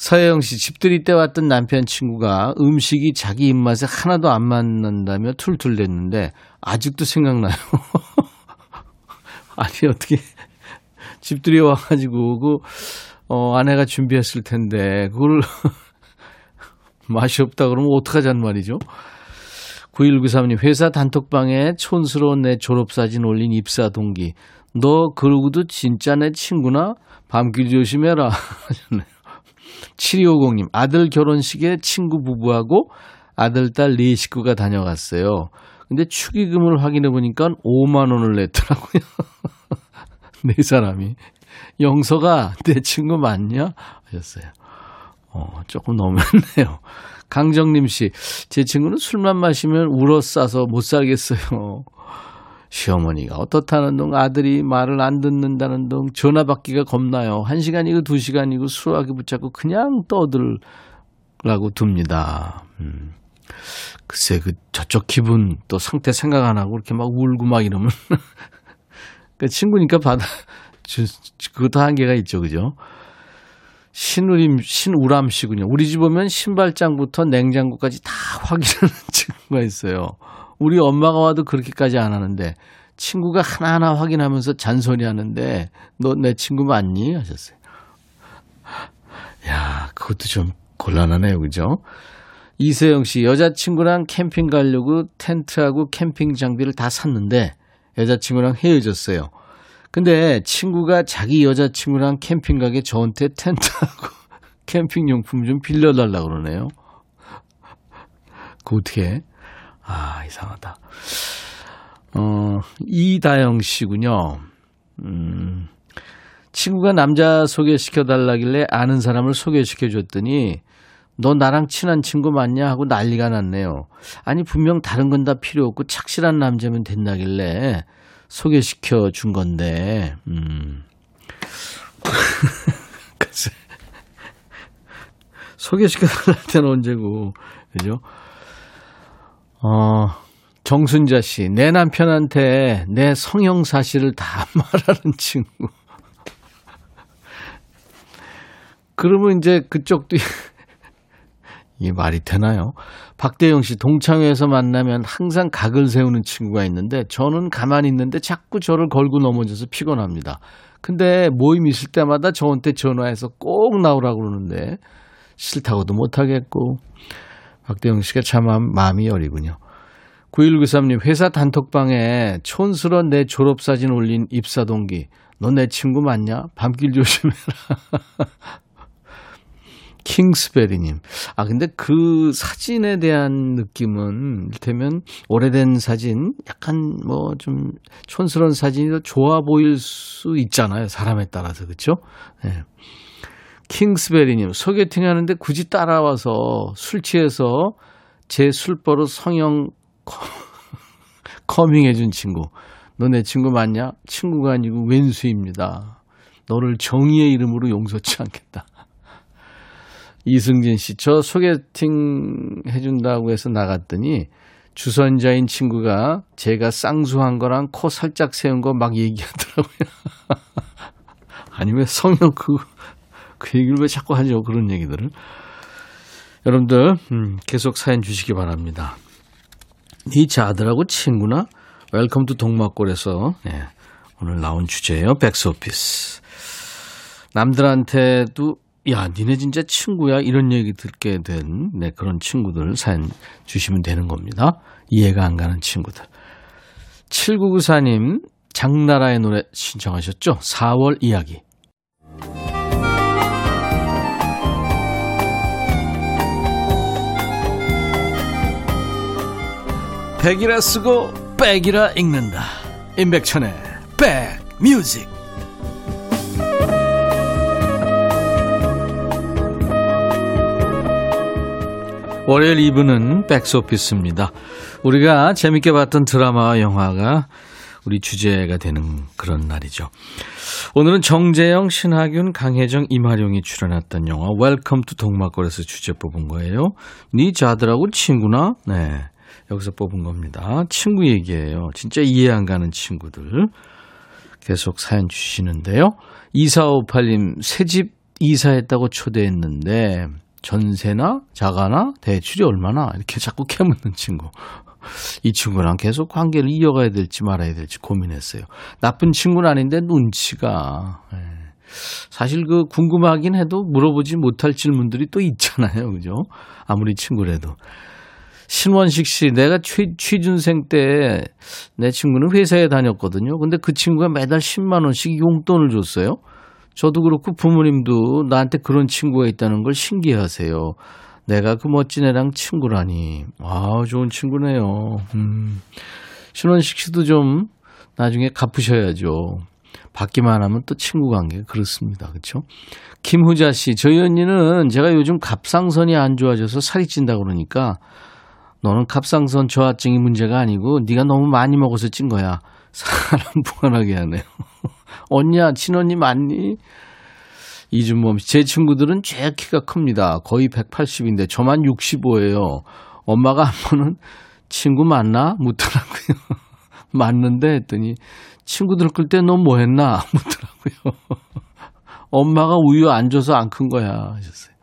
서혜영 0.02 0.42
씨, 0.42 0.58
집들이 0.58 1.04
때 1.04 1.14
왔던 1.14 1.48
남편 1.48 1.86
친구가 1.86 2.56
음식이 2.60 3.14
자기 3.14 3.50
입맛에 3.50 3.86
하나도 3.88 4.32
안 4.32 4.42
맞는다며 4.42 5.34
툴툴 5.34 5.76
댔는데 5.76 6.32
아직도 6.60 7.06
생각나요. 7.06 7.54
아니, 9.56 9.72
어떻게 9.88 10.18
집들이 11.20 11.60
와가지고, 11.60 12.40
그, 12.40 12.58
어, 13.28 13.56
아내가 13.56 13.86
준비했을 13.86 14.42
텐데, 14.42 15.08
그걸 15.10 15.42
맛이 17.08 17.44
없다 17.44 17.70
그러면 17.70 17.92
어떡하자는 17.94 18.42
말이죠? 18.42 18.80
9193님, 19.92 20.64
회사 20.64 20.90
단톡방에 20.90 21.74
촌스러운 21.78 22.42
내 22.42 22.58
졸업사진 22.58 23.24
올린 23.24 23.54
입사 23.54 23.90
동기. 23.90 24.34
너 24.74 25.12
그러고도 25.14 25.66
진짜 25.68 26.16
내 26.16 26.32
친구나? 26.32 26.96
밤길 27.28 27.70
조심해라. 27.70 28.30
하셨네요. 28.68 29.11
7250님, 29.98 30.70
아들 30.72 31.10
결혼식에 31.10 31.78
친구 31.82 32.24
부부하고 32.24 32.90
아들, 33.36 33.72
딸, 33.72 33.96
네 33.96 34.16
식구가 34.16 34.56
다녀갔어요. 34.56 35.50
근데 35.88 36.06
축의금을 36.06 36.84
확인해 36.84 37.10
보니까 37.10 37.50
5만 37.66 38.12
원을 38.12 38.34
냈더라고요. 38.36 39.02
네 40.46 40.62
사람이. 40.62 41.16
영서가 41.80 42.54
내 42.64 42.80
친구 42.82 43.18
맞냐? 43.18 43.74
하셨어요. 44.06 44.46
어, 45.34 45.62
조금 45.68 45.96
너무했네요. 45.96 46.80
강정림 47.30 47.88
씨, 47.88 48.12
제 48.50 48.64
친구는 48.64 48.98
술만 48.98 49.38
마시면 49.38 49.88
울어 49.88 50.22
싸서 50.22 50.66
못 50.66 50.82
살겠어요. 50.82 51.84
시어머니가 52.72 53.36
어떻다는 53.36 53.98
둥 53.98 54.16
아들이 54.16 54.64
말을 54.64 55.02
안 55.02 55.20
듣는다는 55.20 55.90
둥 55.90 56.08
전화 56.14 56.46
받기가 56.46 56.86
겁나요. 56.86 57.42
한 57.42 57.60
시간이고 57.60 58.02
두 58.02 58.18
시간이고 58.18 58.68
수화기 58.68 59.12
붙잡고 59.14 59.52
그냥 59.52 60.04
떠들라고 60.08 61.72
둡니다. 61.80 62.64
음. 62.80 63.14
글쎄 64.08 64.40
그 64.40 64.54
저쪽 64.72 65.06
기분 65.06 65.58
또 65.68 65.78
상태 65.78 66.14
생각 66.14 66.46
안 66.46 66.58
하고 66.58 66.76
이렇게 66.76 66.94
막 66.94 67.10
울고 67.12 67.46
막 67.46 67.66
이러면 67.66 67.90
그 69.38 69.50
친구니까 69.50 70.00
받아 70.00 70.26
주, 70.84 71.06
그것도 71.54 71.82
한계가 71.82 72.14
있죠, 72.16 72.40
그죠? 72.40 72.76
신우림, 73.92 74.60
신우람 74.62 75.30
씨군요. 75.30 75.66
우리 75.70 75.88
집 75.88 76.02
오면 76.02 76.30
신발장부터 76.30 77.26
냉장고까지 77.26 78.02
다 78.02 78.12
확인하는 78.42 78.96
친구가 79.12 79.62
있어요. 79.62 80.16
우리 80.62 80.78
엄마가 80.78 81.18
와도 81.18 81.44
그렇게까지 81.44 81.98
안 81.98 82.14
하는데 82.14 82.54
친구가 82.96 83.42
하나하나 83.42 83.96
확인하면서 83.96 84.54
잔소리 84.54 85.06
하는데 85.06 85.70
너 85.98 86.14
내 86.14 86.36
친구 86.36 86.64
맞니? 86.64 87.16
하셨어요. 87.16 87.58
야, 89.48 89.90
그것도 89.96 90.28
좀 90.28 90.52
곤란하네요. 90.78 91.40
그죠? 91.40 91.82
이세영 92.60 93.06
씨, 93.06 93.24
여자친구랑 93.24 94.06
캠핑 94.08 94.48
가려고 94.52 95.06
텐트하고 95.18 95.90
캠핑 95.90 96.36
장비를 96.36 96.74
다 96.74 96.92
샀는데 96.92 97.56
여자친구랑 97.98 98.54
헤어졌어요. 98.56 99.32
근데 99.90 100.42
친구가 100.44 101.04
자기 101.04 101.44
여자친구랑 101.44 102.20
캠핑 102.20 102.60
가게 102.60 102.84
저한테 102.84 103.30
텐트하고 103.30 104.08
캠핑 104.68 105.10
용품 105.10 105.46
좀 105.48 105.60
빌려달라 105.60 106.22
그러네요. 106.22 106.68
그 108.64 108.76
어떻게? 108.76 109.24
아 109.84 110.24
이상하다. 110.26 110.76
어 112.16 112.60
이다영 112.88 113.62
씨군요. 113.62 114.40
음 115.04 115.68
친구가 116.52 116.94
남자 116.94 117.46
소개시켜 117.46 118.04
달라길래 118.04 118.66
아는 118.70 119.00
사람을 119.00 119.34
소개시켜 119.34 119.90
줬더니 119.90 120.62
너 121.18 121.34
나랑 121.34 121.68
친한 121.68 122.02
친구 122.02 122.32
맞냐 122.32 122.68
하고 122.68 122.86
난리가 122.86 123.30
났네요. 123.30 123.88
아니 124.26 124.44
분명 124.44 124.82
다른 124.82 125.10
건 125.10 125.24
다 125.24 125.36
필요 125.36 125.66
없고 125.68 125.84
착실한 125.86 126.40
남자면 126.40 126.84
된다길래 126.84 127.84
소개시켜 128.28 129.12
준 129.12 129.34
건데, 129.34 130.16
음. 130.28 130.84
소개시켜 135.58 136.08
달랄 136.08 136.42
때는 136.52 136.70
언제고, 136.70 137.34
그죠? 137.72 138.00
어, 139.64 140.08
정순자 140.64 141.22
씨, 141.22 141.50
내 141.50 141.70
남편한테 141.72 142.86
내 142.90 143.14
성형 143.14 143.64
사실을 143.64 144.14
다 144.14 144.46
말하는 144.56 145.14
친구. 145.18 145.68
그러면 148.96 149.38
이제 149.38 149.62
그쪽도 149.70 150.18
이 151.80 151.92
말이 151.92 152.20
되나요? 152.20 152.74
박대영 153.18 153.62
씨, 153.62 153.76
동창회에서 153.78 154.48
만나면 154.48 155.04
항상 155.06 155.50
각을 155.52 155.88
세우는 155.88 156.24
친구가 156.24 156.66
있는데 156.66 157.04
저는 157.08 157.50
가만히 157.50 157.88
있는데 157.90 158.20
자꾸 158.20 158.60
저를 158.60 158.90
걸고 158.90 159.20
넘어져서 159.20 159.68
피곤합니다. 159.70 160.40
근데 160.82 161.30
모임 161.30 161.68
있을 161.68 161.92
때마다 161.92 162.32
저한테 162.32 162.74
전화해서 162.74 163.30
꼭 163.38 163.80
나오라고 163.80 164.22
그러는데 164.22 164.78
싫다고도 165.36 165.94
못하겠고 165.94 166.78
박대영 167.72 168.02
씨가 168.02 168.22
참 168.22 168.46
마음이 168.74 169.08
여리군요. 169.08 169.58
9193님, 170.32 171.06
회사 171.06 171.30
단톡방에 171.30 172.40
촌스러운 172.44 173.10
내 173.10 173.26
졸업사진 173.26 173.92
올린 173.92 174.28
입사 174.30 174.66
동기. 174.66 175.08
너 175.40 175.52
내 175.52 175.68
친구 175.68 176.02
맞냐? 176.02 176.44
밤길 176.56 176.92
조심해라. 176.92 177.38
킹스베리님. 180.04 181.00
아, 181.36 181.46
근데 181.46 181.68
그 181.78 182.32
사진에 182.34 182.98
대한 182.98 183.54
느낌은, 183.56 184.48
이를테면, 184.50 185.02
오래된 185.30 185.80
사진, 185.80 186.34
약간 186.50 186.98
뭐 187.06 187.34
좀 187.38 187.72
촌스러운 188.08 188.52
사진이 188.52 188.90
더 188.90 189.00
좋아 189.00 189.42
보일 189.42 189.78
수 189.78 190.36
있잖아요. 190.38 190.88
사람에 190.88 191.26
따라서. 191.32 191.66
그쵸? 191.68 191.96
네. 192.44 192.64
킹스베리님, 193.72 194.52
소개팅 194.52 195.06
하는데 195.06 195.34
굳이 195.36 195.70
따라와서 195.70 196.74
술 196.76 197.02
취해서 197.02 197.72
제 198.28 198.52
술버릇 198.52 199.08
성형 199.10 199.70
커밍해준 201.48 202.12
친구. 202.12 202.50
너 202.98 203.08
내 203.08 203.24
친구 203.24 203.50
맞냐? 203.50 203.92
친구가 204.08 204.52
아니고 204.52 204.86
왼수입니다. 204.90 206.02
너를 206.50 206.78
정의의 206.78 207.32
이름으로 207.32 207.70
용서치 207.70 208.18
않겠다. 208.20 208.66
이승진 210.26 210.76
씨, 210.76 210.96
저 210.96 211.22
소개팅 211.22 212.62
해준다고 212.68 213.32
해서 213.32 213.50
나갔더니 213.50 214.28
주선자인 214.76 215.48
친구가 215.48 216.24
제가 216.36 216.72
쌍수한 216.72 217.40
거랑 217.40 217.70
코 217.72 217.88
살짝 217.90 218.34
세운 218.36 218.60
거 218.62 218.74
막 218.74 218.96
얘기하더라고요. 218.98 219.90
아니면 221.54 221.86
성형 221.86 222.32
그, 222.36 222.56
그 223.42 223.58
얘기를 223.58 223.78
왜 223.80 223.88
자꾸 223.88 224.16
하죠? 224.16 224.44
그런 224.44 224.70
얘기들을. 224.70 225.10
여러분들, 226.46 226.96
음, 227.12 227.38
계속 227.48 227.78
사연 227.78 228.02
주시기 228.02 228.34
바랍니다. 228.34 228.96
네 230.12 230.26
자들하고 230.26 230.86
친구나? 230.86 231.46
웰컴 231.92 232.26
투 232.26 232.36
동막골에서, 232.36 233.36
네, 233.44 233.64
오늘 234.22 234.40
나온 234.40 234.66
주제예요. 234.66 235.16
백스오피스. 235.16 236.22
남들한테도 237.34 238.56
야, 238.90 239.08
니네 239.16 239.36
진짜 239.36 239.62
친구야? 239.68 240.20
이런 240.22 240.52
얘기 240.52 240.74
듣게 240.74 241.20
된, 241.24 241.70
네, 241.80 241.92
그런 241.96 242.20
친구들 242.20 242.76
사연 242.76 243.08
주시면 243.46 243.84
되는 243.84 244.08
겁니다. 244.08 244.60
이해가 244.90 245.24
안 245.24 245.38
가는 245.38 245.62
친구들. 245.62 246.04
7994님, 247.10 248.22
장나라의 248.54 249.20
노래 249.20 249.44
신청하셨죠? 249.54 250.40
4월 250.40 250.98
이야기. 251.02 251.42
백이라 260.22 260.62
쓰고 260.62 261.36
백이라 261.36 261.94
읽는다 261.98 262.44
임백천의 262.96 263.52
백뮤직 263.98 265.10
월요일 272.28 272.58
2부는 272.58 273.28
백스오피스입니다 273.28 274.32
우리가 274.84 275.34
재밌게 275.34 275.72
봤던 275.72 276.06
드라마와 276.06 276.60
영화가 276.60 277.28
우리 277.88 278.00
주제가 278.00 278.58
되는 278.58 279.06
그런 279.18 279.48
날이죠 279.48 279.90
오늘은 280.76 281.02
정재영, 281.02 281.70
신하균, 281.70 282.32
강혜정, 282.32 282.86
이마룡이 282.90 283.42
출연했던 283.42 284.08
영화 284.08 284.28
웰컴 284.40 284.82
투 284.82 284.96
동막골에서 284.96 285.64
주제 285.64 285.92
뽑은 285.92 286.28
거예요. 286.28 286.74
네 287.12 287.32
자들하고 287.34 287.90
친구나? 287.90 288.54
네. 288.66 289.02
여기서 289.52 289.72
뽑은 289.72 290.04
겁니다. 290.04 290.64
친구 290.70 291.06
얘기예요. 291.08 291.70
진짜 291.76 292.02
이해 292.02 292.32
안 292.32 292.46
가는 292.46 292.72
친구들. 292.72 293.48
계속 294.40 294.80
사연 294.80 295.08
주시는데요. 295.10 295.92
2458님, 296.34 297.42
새집 297.42 297.92
이사했다고 298.20 298.90
초대했는데, 298.90 300.08
전세나 300.42 301.22
자가나 301.34 301.94
대출이 302.02 302.44
얼마나 302.44 302.90
이렇게 302.96 303.20
자꾸 303.20 303.44
캐묻는 303.46 303.94
친구. 303.94 304.30
이 305.24 305.32
친구랑 305.34 305.78
계속 305.78 306.10
관계를 306.10 306.50
이어가야 306.50 306.90
될지 306.90 307.24
말아야 307.24 307.54
될지 307.54 307.78
고민했어요. 307.80 308.44
나쁜 308.80 309.12
친구는 309.12 309.48
아닌데 309.48 309.80
눈치가. 309.82 311.02
예. 311.14 311.18
사실 312.10 312.46
그 312.46 312.66
궁금하긴 312.66 313.36
해도 313.36 313.64
물어보지 313.64 314.18
못할 314.18 314.54
질문들이 314.54 315.08
또 315.12 315.22
있잖아요. 315.22 315.92
그죠? 315.92 316.24
아무리 316.66 316.96
친구라도. 316.96 317.56
신원식 318.52 319.08
씨, 319.08 319.32
내가 319.32 319.60
취, 319.60 319.94
취준생 319.98 320.64
때 320.68 321.24
내 321.78 321.90
친구는 321.90 322.36
회사에 322.36 322.68
다녔거든요. 322.68 323.40
근데 323.40 323.56
그 323.56 323.74
친구가 323.74 324.10
매달 324.10 324.40
10만 324.40 324.84
원씩 324.84 325.20
용돈을 325.20 325.70
줬어요. 325.70 326.18
저도 326.76 327.02
그렇고 327.02 327.34
부모님도 327.34 328.26
나한테 328.30 328.58
그런 328.58 328.88
친구가 328.88 329.28
있다는 329.28 329.64
걸 329.64 329.74
신기하세요. 329.74 330.74
내가 331.28 331.56
그 331.56 331.70
멋진 331.70 332.04
애랑 332.04 332.32
친구라니. 332.32 333.24
아, 333.40 333.84
좋은 333.88 334.10
친구네요. 334.10 334.98
음. 335.16 335.62
신원식 336.34 336.78
씨도 336.78 337.06
좀 337.06 337.46
나중에 337.96 338.30
갚으셔야죠. 338.34 339.40
받기만 339.94 340.44
하면 340.44 340.62
또 340.66 340.76
친구 340.76 341.10
관계 341.10 341.42
그렇습니다. 341.48 342.10
그렇죠? 342.10 342.42
김후자 343.02 343.54
씨, 343.54 343.76
저희 343.76 343.98
언니는 344.00 344.68
제가 344.68 344.94
요즘 344.94 345.20
갑상선이 345.20 345.96
안 345.96 346.18
좋아져서 346.18 346.60
살이 346.60 346.86
찐다 346.86 347.18
그러니까 347.18 347.78
너는 348.64 348.86
갑상선 348.86 349.48
저하증이 349.48 349.98
문제가 350.00 350.40
아니고 350.40 350.80
네가 350.86 351.04
너무 351.04 351.28
많이 351.28 351.58
먹어서 351.58 351.90
찐 351.90 352.10
거야. 352.10 352.40
사람 352.72 353.26
불안하게 353.44 353.96
하네요. 353.96 354.22
언니야, 355.10 355.54
친언니 355.54 355.96
맞니? 355.96 356.58
이준범 357.72 358.18
씨, 358.18 358.28
제 358.28 358.44
친구들은 358.44 359.02
제 359.04 359.32
키가 359.36 359.62
큽니다. 359.62 360.20
거의 360.20 360.48
180인데 360.50 361.30
저만 361.30 361.62
65예요. 361.62 362.64
엄마가 363.06 363.44
한 363.44 363.54
번은 363.70 363.96
친구 364.50 364.84
맞나? 364.84 365.36
묻더라고요. 365.40 366.18
맞는데 366.94 367.48
했더니 367.56 367.96
친구들 368.44 368.90
끌 368.90 369.08
때 369.08 369.22
너 369.22 369.38
뭐 369.38 369.58
했나? 369.60 370.02
묻더라고요. 370.14 370.98
엄마가 372.12 372.56
우유 372.58 372.90
안 372.90 373.10
줘서 373.10 373.34
안 373.36 373.50
큰 373.50 373.70
거야. 373.70 374.12
하셨어요. 374.16 374.54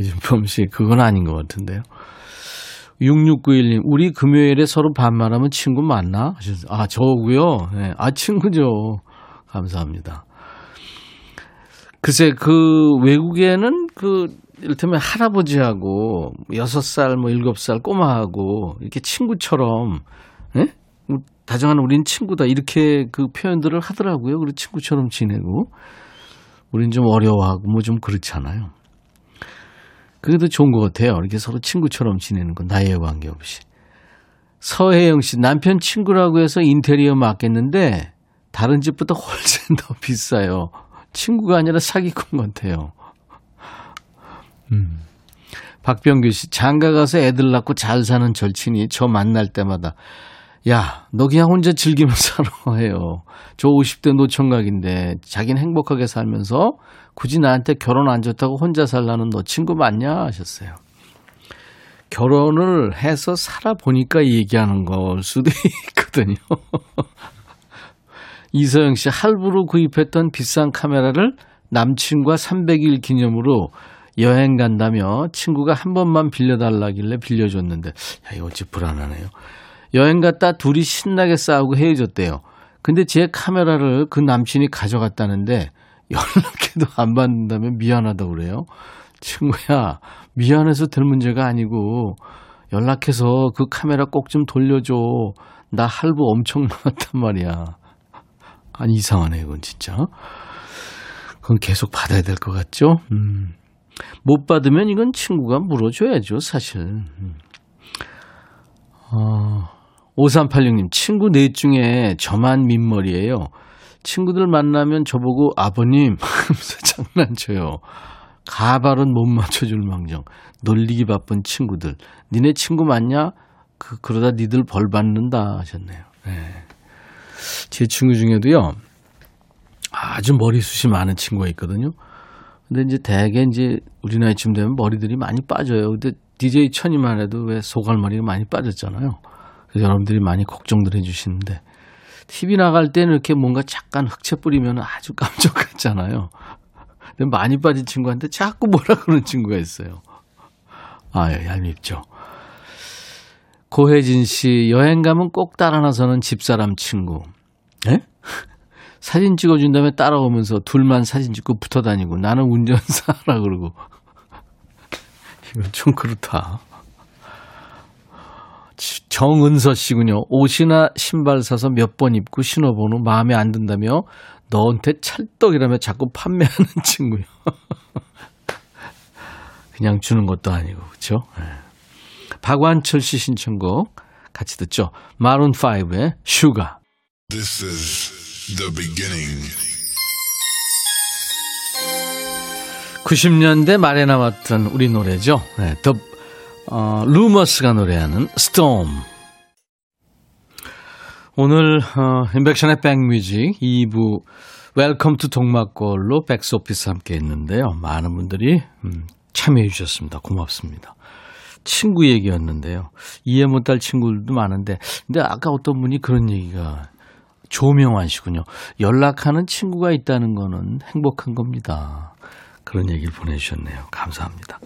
이준범 0.00 0.44
씨, 0.44 0.66
그건 0.70 1.00
아닌 1.00 1.24
것 1.24 1.34
같은데요. 1.34 1.82
6691님, 3.00 3.82
우리 3.84 4.10
금요일에 4.12 4.66
서로 4.66 4.92
반말하면 4.92 5.50
친구 5.50 5.82
맞나? 5.82 6.32
하셨어요. 6.36 6.66
아, 6.70 6.86
저고요. 6.86 7.68
네. 7.74 7.94
아, 7.96 8.10
친구죠. 8.10 9.00
감사합니다. 9.46 10.24
글쎄, 12.00 12.32
그 12.38 12.96
외국에는 13.02 13.88
그 13.94 14.28
이를테면 14.60 14.98
할아버지하고 15.00 16.32
여섯 16.54 16.80
살, 16.80 17.16
뭐 17.16 17.30
일곱 17.30 17.58
살 17.58 17.78
꼬마하고 17.80 18.76
이렇게 18.80 18.98
친구처럼, 19.00 20.00
예? 20.56 20.66
뭐 21.08 21.18
다정한 21.46 21.78
우린 21.78 22.04
친구다. 22.04 22.44
이렇게 22.44 23.06
그 23.12 23.28
표현들을 23.28 23.78
하더라고요. 23.80 24.38
그리고 24.38 24.52
친구처럼 24.54 25.08
지내고. 25.10 25.70
우린 26.72 26.90
좀 26.90 27.06
어려워하고 27.06 27.62
뭐 27.70 27.80
좀 27.80 27.98
그렇잖아요. 28.00 28.70
그게도 30.20 30.48
좋은 30.48 30.72
것 30.72 30.80
같아요. 30.80 31.16
이렇게 31.20 31.38
서로 31.38 31.58
친구처럼 31.58 32.18
지내는 32.18 32.54
건 32.54 32.66
나이에 32.66 32.96
관계없이. 32.96 33.60
서혜영 34.60 35.20
씨, 35.20 35.38
남편 35.38 35.78
친구라고 35.78 36.40
해서 36.40 36.60
인테리어 36.60 37.14
맡겠는데 37.14 38.12
다른 38.50 38.80
집보다 38.80 39.14
훨씬 39.14 39.76
더 39.76 39.94
비싸요. 40.00 40.70
친구가 41.12 41.56
아니라 41.56 41.78
사기꾼 41.78 42.40
같아요. 42.40 42.92
음. 44.72 44.98
박병규 45.82 46.30
씨, 46.30 46.50
장가 46.50 46.92
가서 46.92 47.18
애들 47.18 47.50
낳고 47.50 47.74
잘 47.74 48.04
사는 48.04 48.34
절친이 48.34 48.88
저 48.90 49.06
만날 49.06 49.48
때마다 49.48 49.94
야, 50.68 51.06
너 51.12 51.28
그냥 51.28 51.46
혼자 51.48 51.72
즐기면서 51.72 52.42
살아 52.42 52.76
해요. 52.76 53.22
저 53.56 53.68
50대 53.68 54.14
노총각인데 54.14 55.16
자긴 55.22 55.56
행복하게 55.56 56.06
살면서 56.06 56.72
굳이 57.14 57.38
나한테 57.38 57.74
결혼 57.74 58.08
안 58.08 58.22
좋다고 58.22 58.56
혼자 58.60 58.84
살라는 58.84 59.30
너 59.30 59.42
친구 59.42 59.74
맞냐 59.74 60.24
하셨어요. 60.24 60.74
결혼을 62.10 62.96
해서 62.96 63.34
살아보니까 63.34 64.24
얘기하는 64.24 64.84
걸 64.84 65.22
수도 65.22 65.50
있거든요. 65.90 66.36
이서영 68.52 68.94
씨 68.94 69.08
할부로 69.08 69.66
구입했던 69.66 70.30
비싼 70.32 70.70
카메라를 70.72 71.34
남친과 71.70 72.34
300일 72.34 73.02
기념으로 73.02 73.68
여행 74.18 74.56
간다며 74.56 75.28
친구가 75.32 75.74
한 75.74 75.92
번만 75.92 76.30
빌려달라길래 76.30 77.18
빌려줬는데 77.18 77.90
야 77.90 78.34
이거 78.34 78.46
어찌 78.46 78.64
불안하네요. 78.64 79.28
여행 79.94 80.20
갔다 80.20 80.52
둘이 80.52 80.82
신나게 80.82 81.36
싸우고 81.36 81.76
헤어졌대요. 81.76 82.40
근데 82.82 83.04
제 83.04 83.28
카메라를 83.32 84.06
그 84.10 84.20
남친이 84.20 84.68
가져갔다는데 84.70 85.70
연락해도 86.10 86.86
안 86.96 87.14
받는다면 87.14 87.78
미안하다고 87.78 88.30
그래요. 88.30 88.64
친구야, 89.20 89.98
미안해서 90.34 90.86
될 90.86 91.04
문제가 91.04 91.46
아니고 91.46 92.16
연락해서 92.72 93.50
그 93.56 93.66
카메라 93.70 94.04
꼭 94.04 94.28
좀 94.28 94.44
돌려줘. 94.46 94.94
나 95.70 95.86
할부 95.86 96.30
엄청 96.30 96.62
나왔단 96.66 97.20
말이야. 97.20 97.64
아니, 98.72 98.94
이상하네, 98.94 99.40
이건 99.40 99.60
진짜. 99.60 99.96
그건 101.40 101.58
계속 101.58 101.90
받아야 101.90 102.22
될 102.22 102.36
것 102.36 102.52
같죠? 102.52 102.98
음. 103.12 103.54
못 104.22 104.46
받으면 104.46 104.88
이건 104.88 105.12
친구가 105.12 105.58
물어줘야죠, 105.60 106.38
사실. 106.38 106.80
음. 106.80 107.34
어, 109.10 109.64
5386님, 110.18 110.90
친구 110.90 111.30
넷 111.30 111.54
중에 111.54 112.16
저만 112.18 112.66
민머리예요. 112.66 113.36
친구들 114.02 114.48
만나면 114.48 115.04
저보고 115.04 115.52
아버님 115.56 116.16
하면서 116.20 117.04
장난쳐요. 117.14 117.78
가발은 118.50 119.12
못 119.12 119.26
맞춰줄 119.26 119.78
망정. 119.86 120.24
놀리기 120.64 121.04
바쁜 121.04 121.42
친구들. 121.44 121.94
니네 122.32 122.54
친구 122.54 122.84
맞냐? 122.84 123.30
그, 123.78 124.00
그러다 124.00 124.32
니들 124.32 124.64
벌 124.64 124.88
받는다 124.90 125.58
하셨네요. 125.58 126.02
네. 126.26 126.32
제 127.70 127.86
친구 127.86 128.14
중에도요. 128.14 128.72
아주 129.92 130.34
머리숱이 130.34 130.90
많은 130.90 131.14
친구가 131.14 131.48
있거든요. 131.50 131.90
근데 132.66 132.82
이제 132.82 132.98
대개 132.98 133.44
이제 133.48 133.78
우리 134.02 134.18
나이쯤 134.18 134.52
되면 134.52 134.74
머리들이 134.76 135.16
많이 135.16 135.40
빠져요. 135.46 135.90
근데 135.90 136.12
DJ 136.38 136.70
천이만 136.70 137.20
해도 137.20 137.44
왜 137.44 137.60
소갈머리가 137.60 138.22
많이 138.22 138.44
빠졌잖아요. 138.44 139.18
여러분들이 139.76 140.20
많이 140.20 140.44
걱정들 140.44 140.94
해주시는데 140.94 141.60
TV 142.26 142.56
나갈 142.56 142.92
때는 142.92 143.12
이렇게 143.12 143.34
뭔가 143.34 143.62
잠깐 143.62 144.06
흑채 144.06 144.36
뿌리면 144.36 144.78
아주 144.78 145.14
깜짝 145.14 145.54
같잖아요. 145.54 146.28
근데 147.16 147.30
많이 147.30 147.58
빠진 147.58 147.84
친구한테 147.84 148.28
자꾸 148.28 148.68
뭐라 148.68 149.00
그러는 149.00 149.24
친구가 149.24 149.56
있어요. 149.56 150.02
아, 151.12 151.32
얄밉죠. 151.32 152.02
고혜진 153.70 154.24
씨, 154.24 154.68
여행 154.70 155.02
가면 155.02 155.30
꼭 155.30 155.56
따라 155.56 155.80
나서는 155.80 156.20
집사람 156.20 156.76
친구. 156.76 157.22
에? 157.88 157.98
사진 159.00 159.36
찍어준 159.36 159.72
다음에 159.72 159.92
따라오면서 159.92 160.60
둘만 160.64 161.04
사진 161.04 161.32
찍고 161.32 161.58
붙어 161.58 161.82
다니고 161.82 162.18
나는 162.18 162.44
운전사 162.44 163.14
하라 163.24 163.40
그러고. 163.40 163.72
이건 165.50 165.72
좀 165.72 165.94
그렇다. 165.94 166.60
정은서 169.08 169.74
씨군요. 169.74 170.22
옷이나 170.28 170.90
신발 170.96 171.42
사서 171.42 171.70
몇 171.70 171.96
번 171.96 172.14
입고 172.14 172.42
신어보는 172.42 173.02
마음에 173.02 173.34
안 173.34 173.50
든다며 173.52 174.02
너한테 174.50 174.94
찰떡이라며 175.00 175.78
자꾸 175.78 176.06
판매하는 176.14 176.66
친구요. 176.84 177.24
그냥 179.76 180.00
주는 180.00 180.26
것도 180.26 180.50
아니고 180.52 180.80
그렇죠. 180.88 181.16
박완철 182.40 183.00
씨 183.00 183.18
신청곡 183.18 183.94
같이 184.32 184.56
듣죠. 184.58 184.90
마룬 185.16 185.52
5의 185.52 186.14
Sugar. 186.24 186.78
This 187.30 187.64
is 187.64 188.56
the 188.56 188.72
beginning. 188.74 189.42
90년대 193.04 193.78
말에 193.78 194.04
나왔던 194.04 194.66
우리 194.66 194.88
노래죠. 194.88 195.42
네, 195.58 195.74
더 195.82 195.94
어, 196.70 197.04
루머스가 197.06 197.72
노래하는 197.72 198.28
Storm. 198.36 198.88
오늘 201.36 201.78
어, 201.78 202.24
임백천의 202.36 202.80
백뮤직 202.82 203.58
2부 203.60 204.22
웰컴 204.74 205.16
투 205.16 205.28
동막골로 205.30 206.24
백스오피스 206.26 206.90
함께 206.90 207.14
했는데요. 207.14 207.70
많은 207.80 208.14
분들이 208.14 208.60
음, 208.84 209.06
참여해 209.32 209.68
주셨습니다. 209.68 210.18
고맙습니다. 210.22 210.94
친구 211.64 212.06
얘기였는데요. 212.06 212.90
이해 213.24 213.46
못할 213.46 213.78
친구들도 213.78 214.34
많은데 214.34 214.78
근데 215.06 215.20
아까 215.20 215.50
어떤 215.50 215.80
분이 215.80 216.00
그런 216.02 216.30
얘기가 216.30 216.82
조명환 217.48 218.08
씨군요. 218.08 218.42
연락하는 218.78 219.46
친구가 219.46 219.92
있다는 219.92 220.34
거는 220.34 220.80
행복한 220.94 221.34
겁니다. 221.34 222.14
그런 222.64 222.90
얘기를 222.90 223.10
보내주셨네요. 223.12 223.86
감사합니다. 223.90 224.58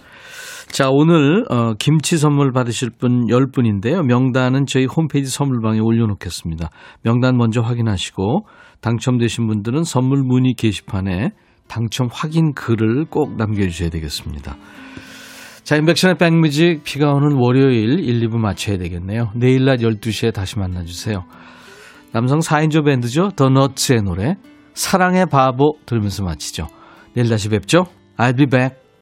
자, 0.72 0.88
오늘 0.90 1.44
어, 1.50 1.74
김치 1.78 2.16
선물 2.16 2.50
받으실 2.50 2.88
분 2.88 3.26
10분인데요. 3.26 4.06
명단은 4.06 4.64
저희 4.64 4.86
홈페이지 4.86 5.30
선물방에 5.30 5.80
올려놓겠습니다. 5.80 6.70
명단 7.02 7.36
먼저 7.36 7.60
확인하시고 7.60 8.46
당첨되신 8.80 9.48
분들은 9.48 9.84
선물 9.84 10.22
문의 10.22 10.54
게시판에 10.54 11.32
당첨 11.68 12.08
확인 12.10 12.54
글을 12.54 13.04
꼭 13.04 13.36
남겨주셔야 13.36 13.90
되겠습니다. 13.90 14.56
자, 15.62 15.76
인백션의 15.76 16.16
백뮤직 16.16 16.84
비가 16.84 17.12
오는 17.12 17.36
월요일 17.36 17.98
1, 18.00 18.26
2부 18.26 18.38
마쳐야 18.38 18.78
되겠네요. 18.78 19.30
내일 19.34 19.66
낮 19.66 19.80
12시에 19.80 20.32
다시 20.32 20.58
만나주세요. 20.58 21.22
남성 22.12 22.38
4인조 22.38 22.86
밴드죠. 22.86 23.28
더 23.36 23.50
너츠의 23.50 24.00
노래 24.04 24.36
사랑의 24.72 25.26
바보 25.26 25.74
들으면서 25.84 26.24
마치죠. 26.24 26.66
내일 27.14 27.28
다시 27.28 27.50
뵙죠. 27.50 27.84
I'll 28.16 28.38
be 28.38 28.46
back. 28.46 28.81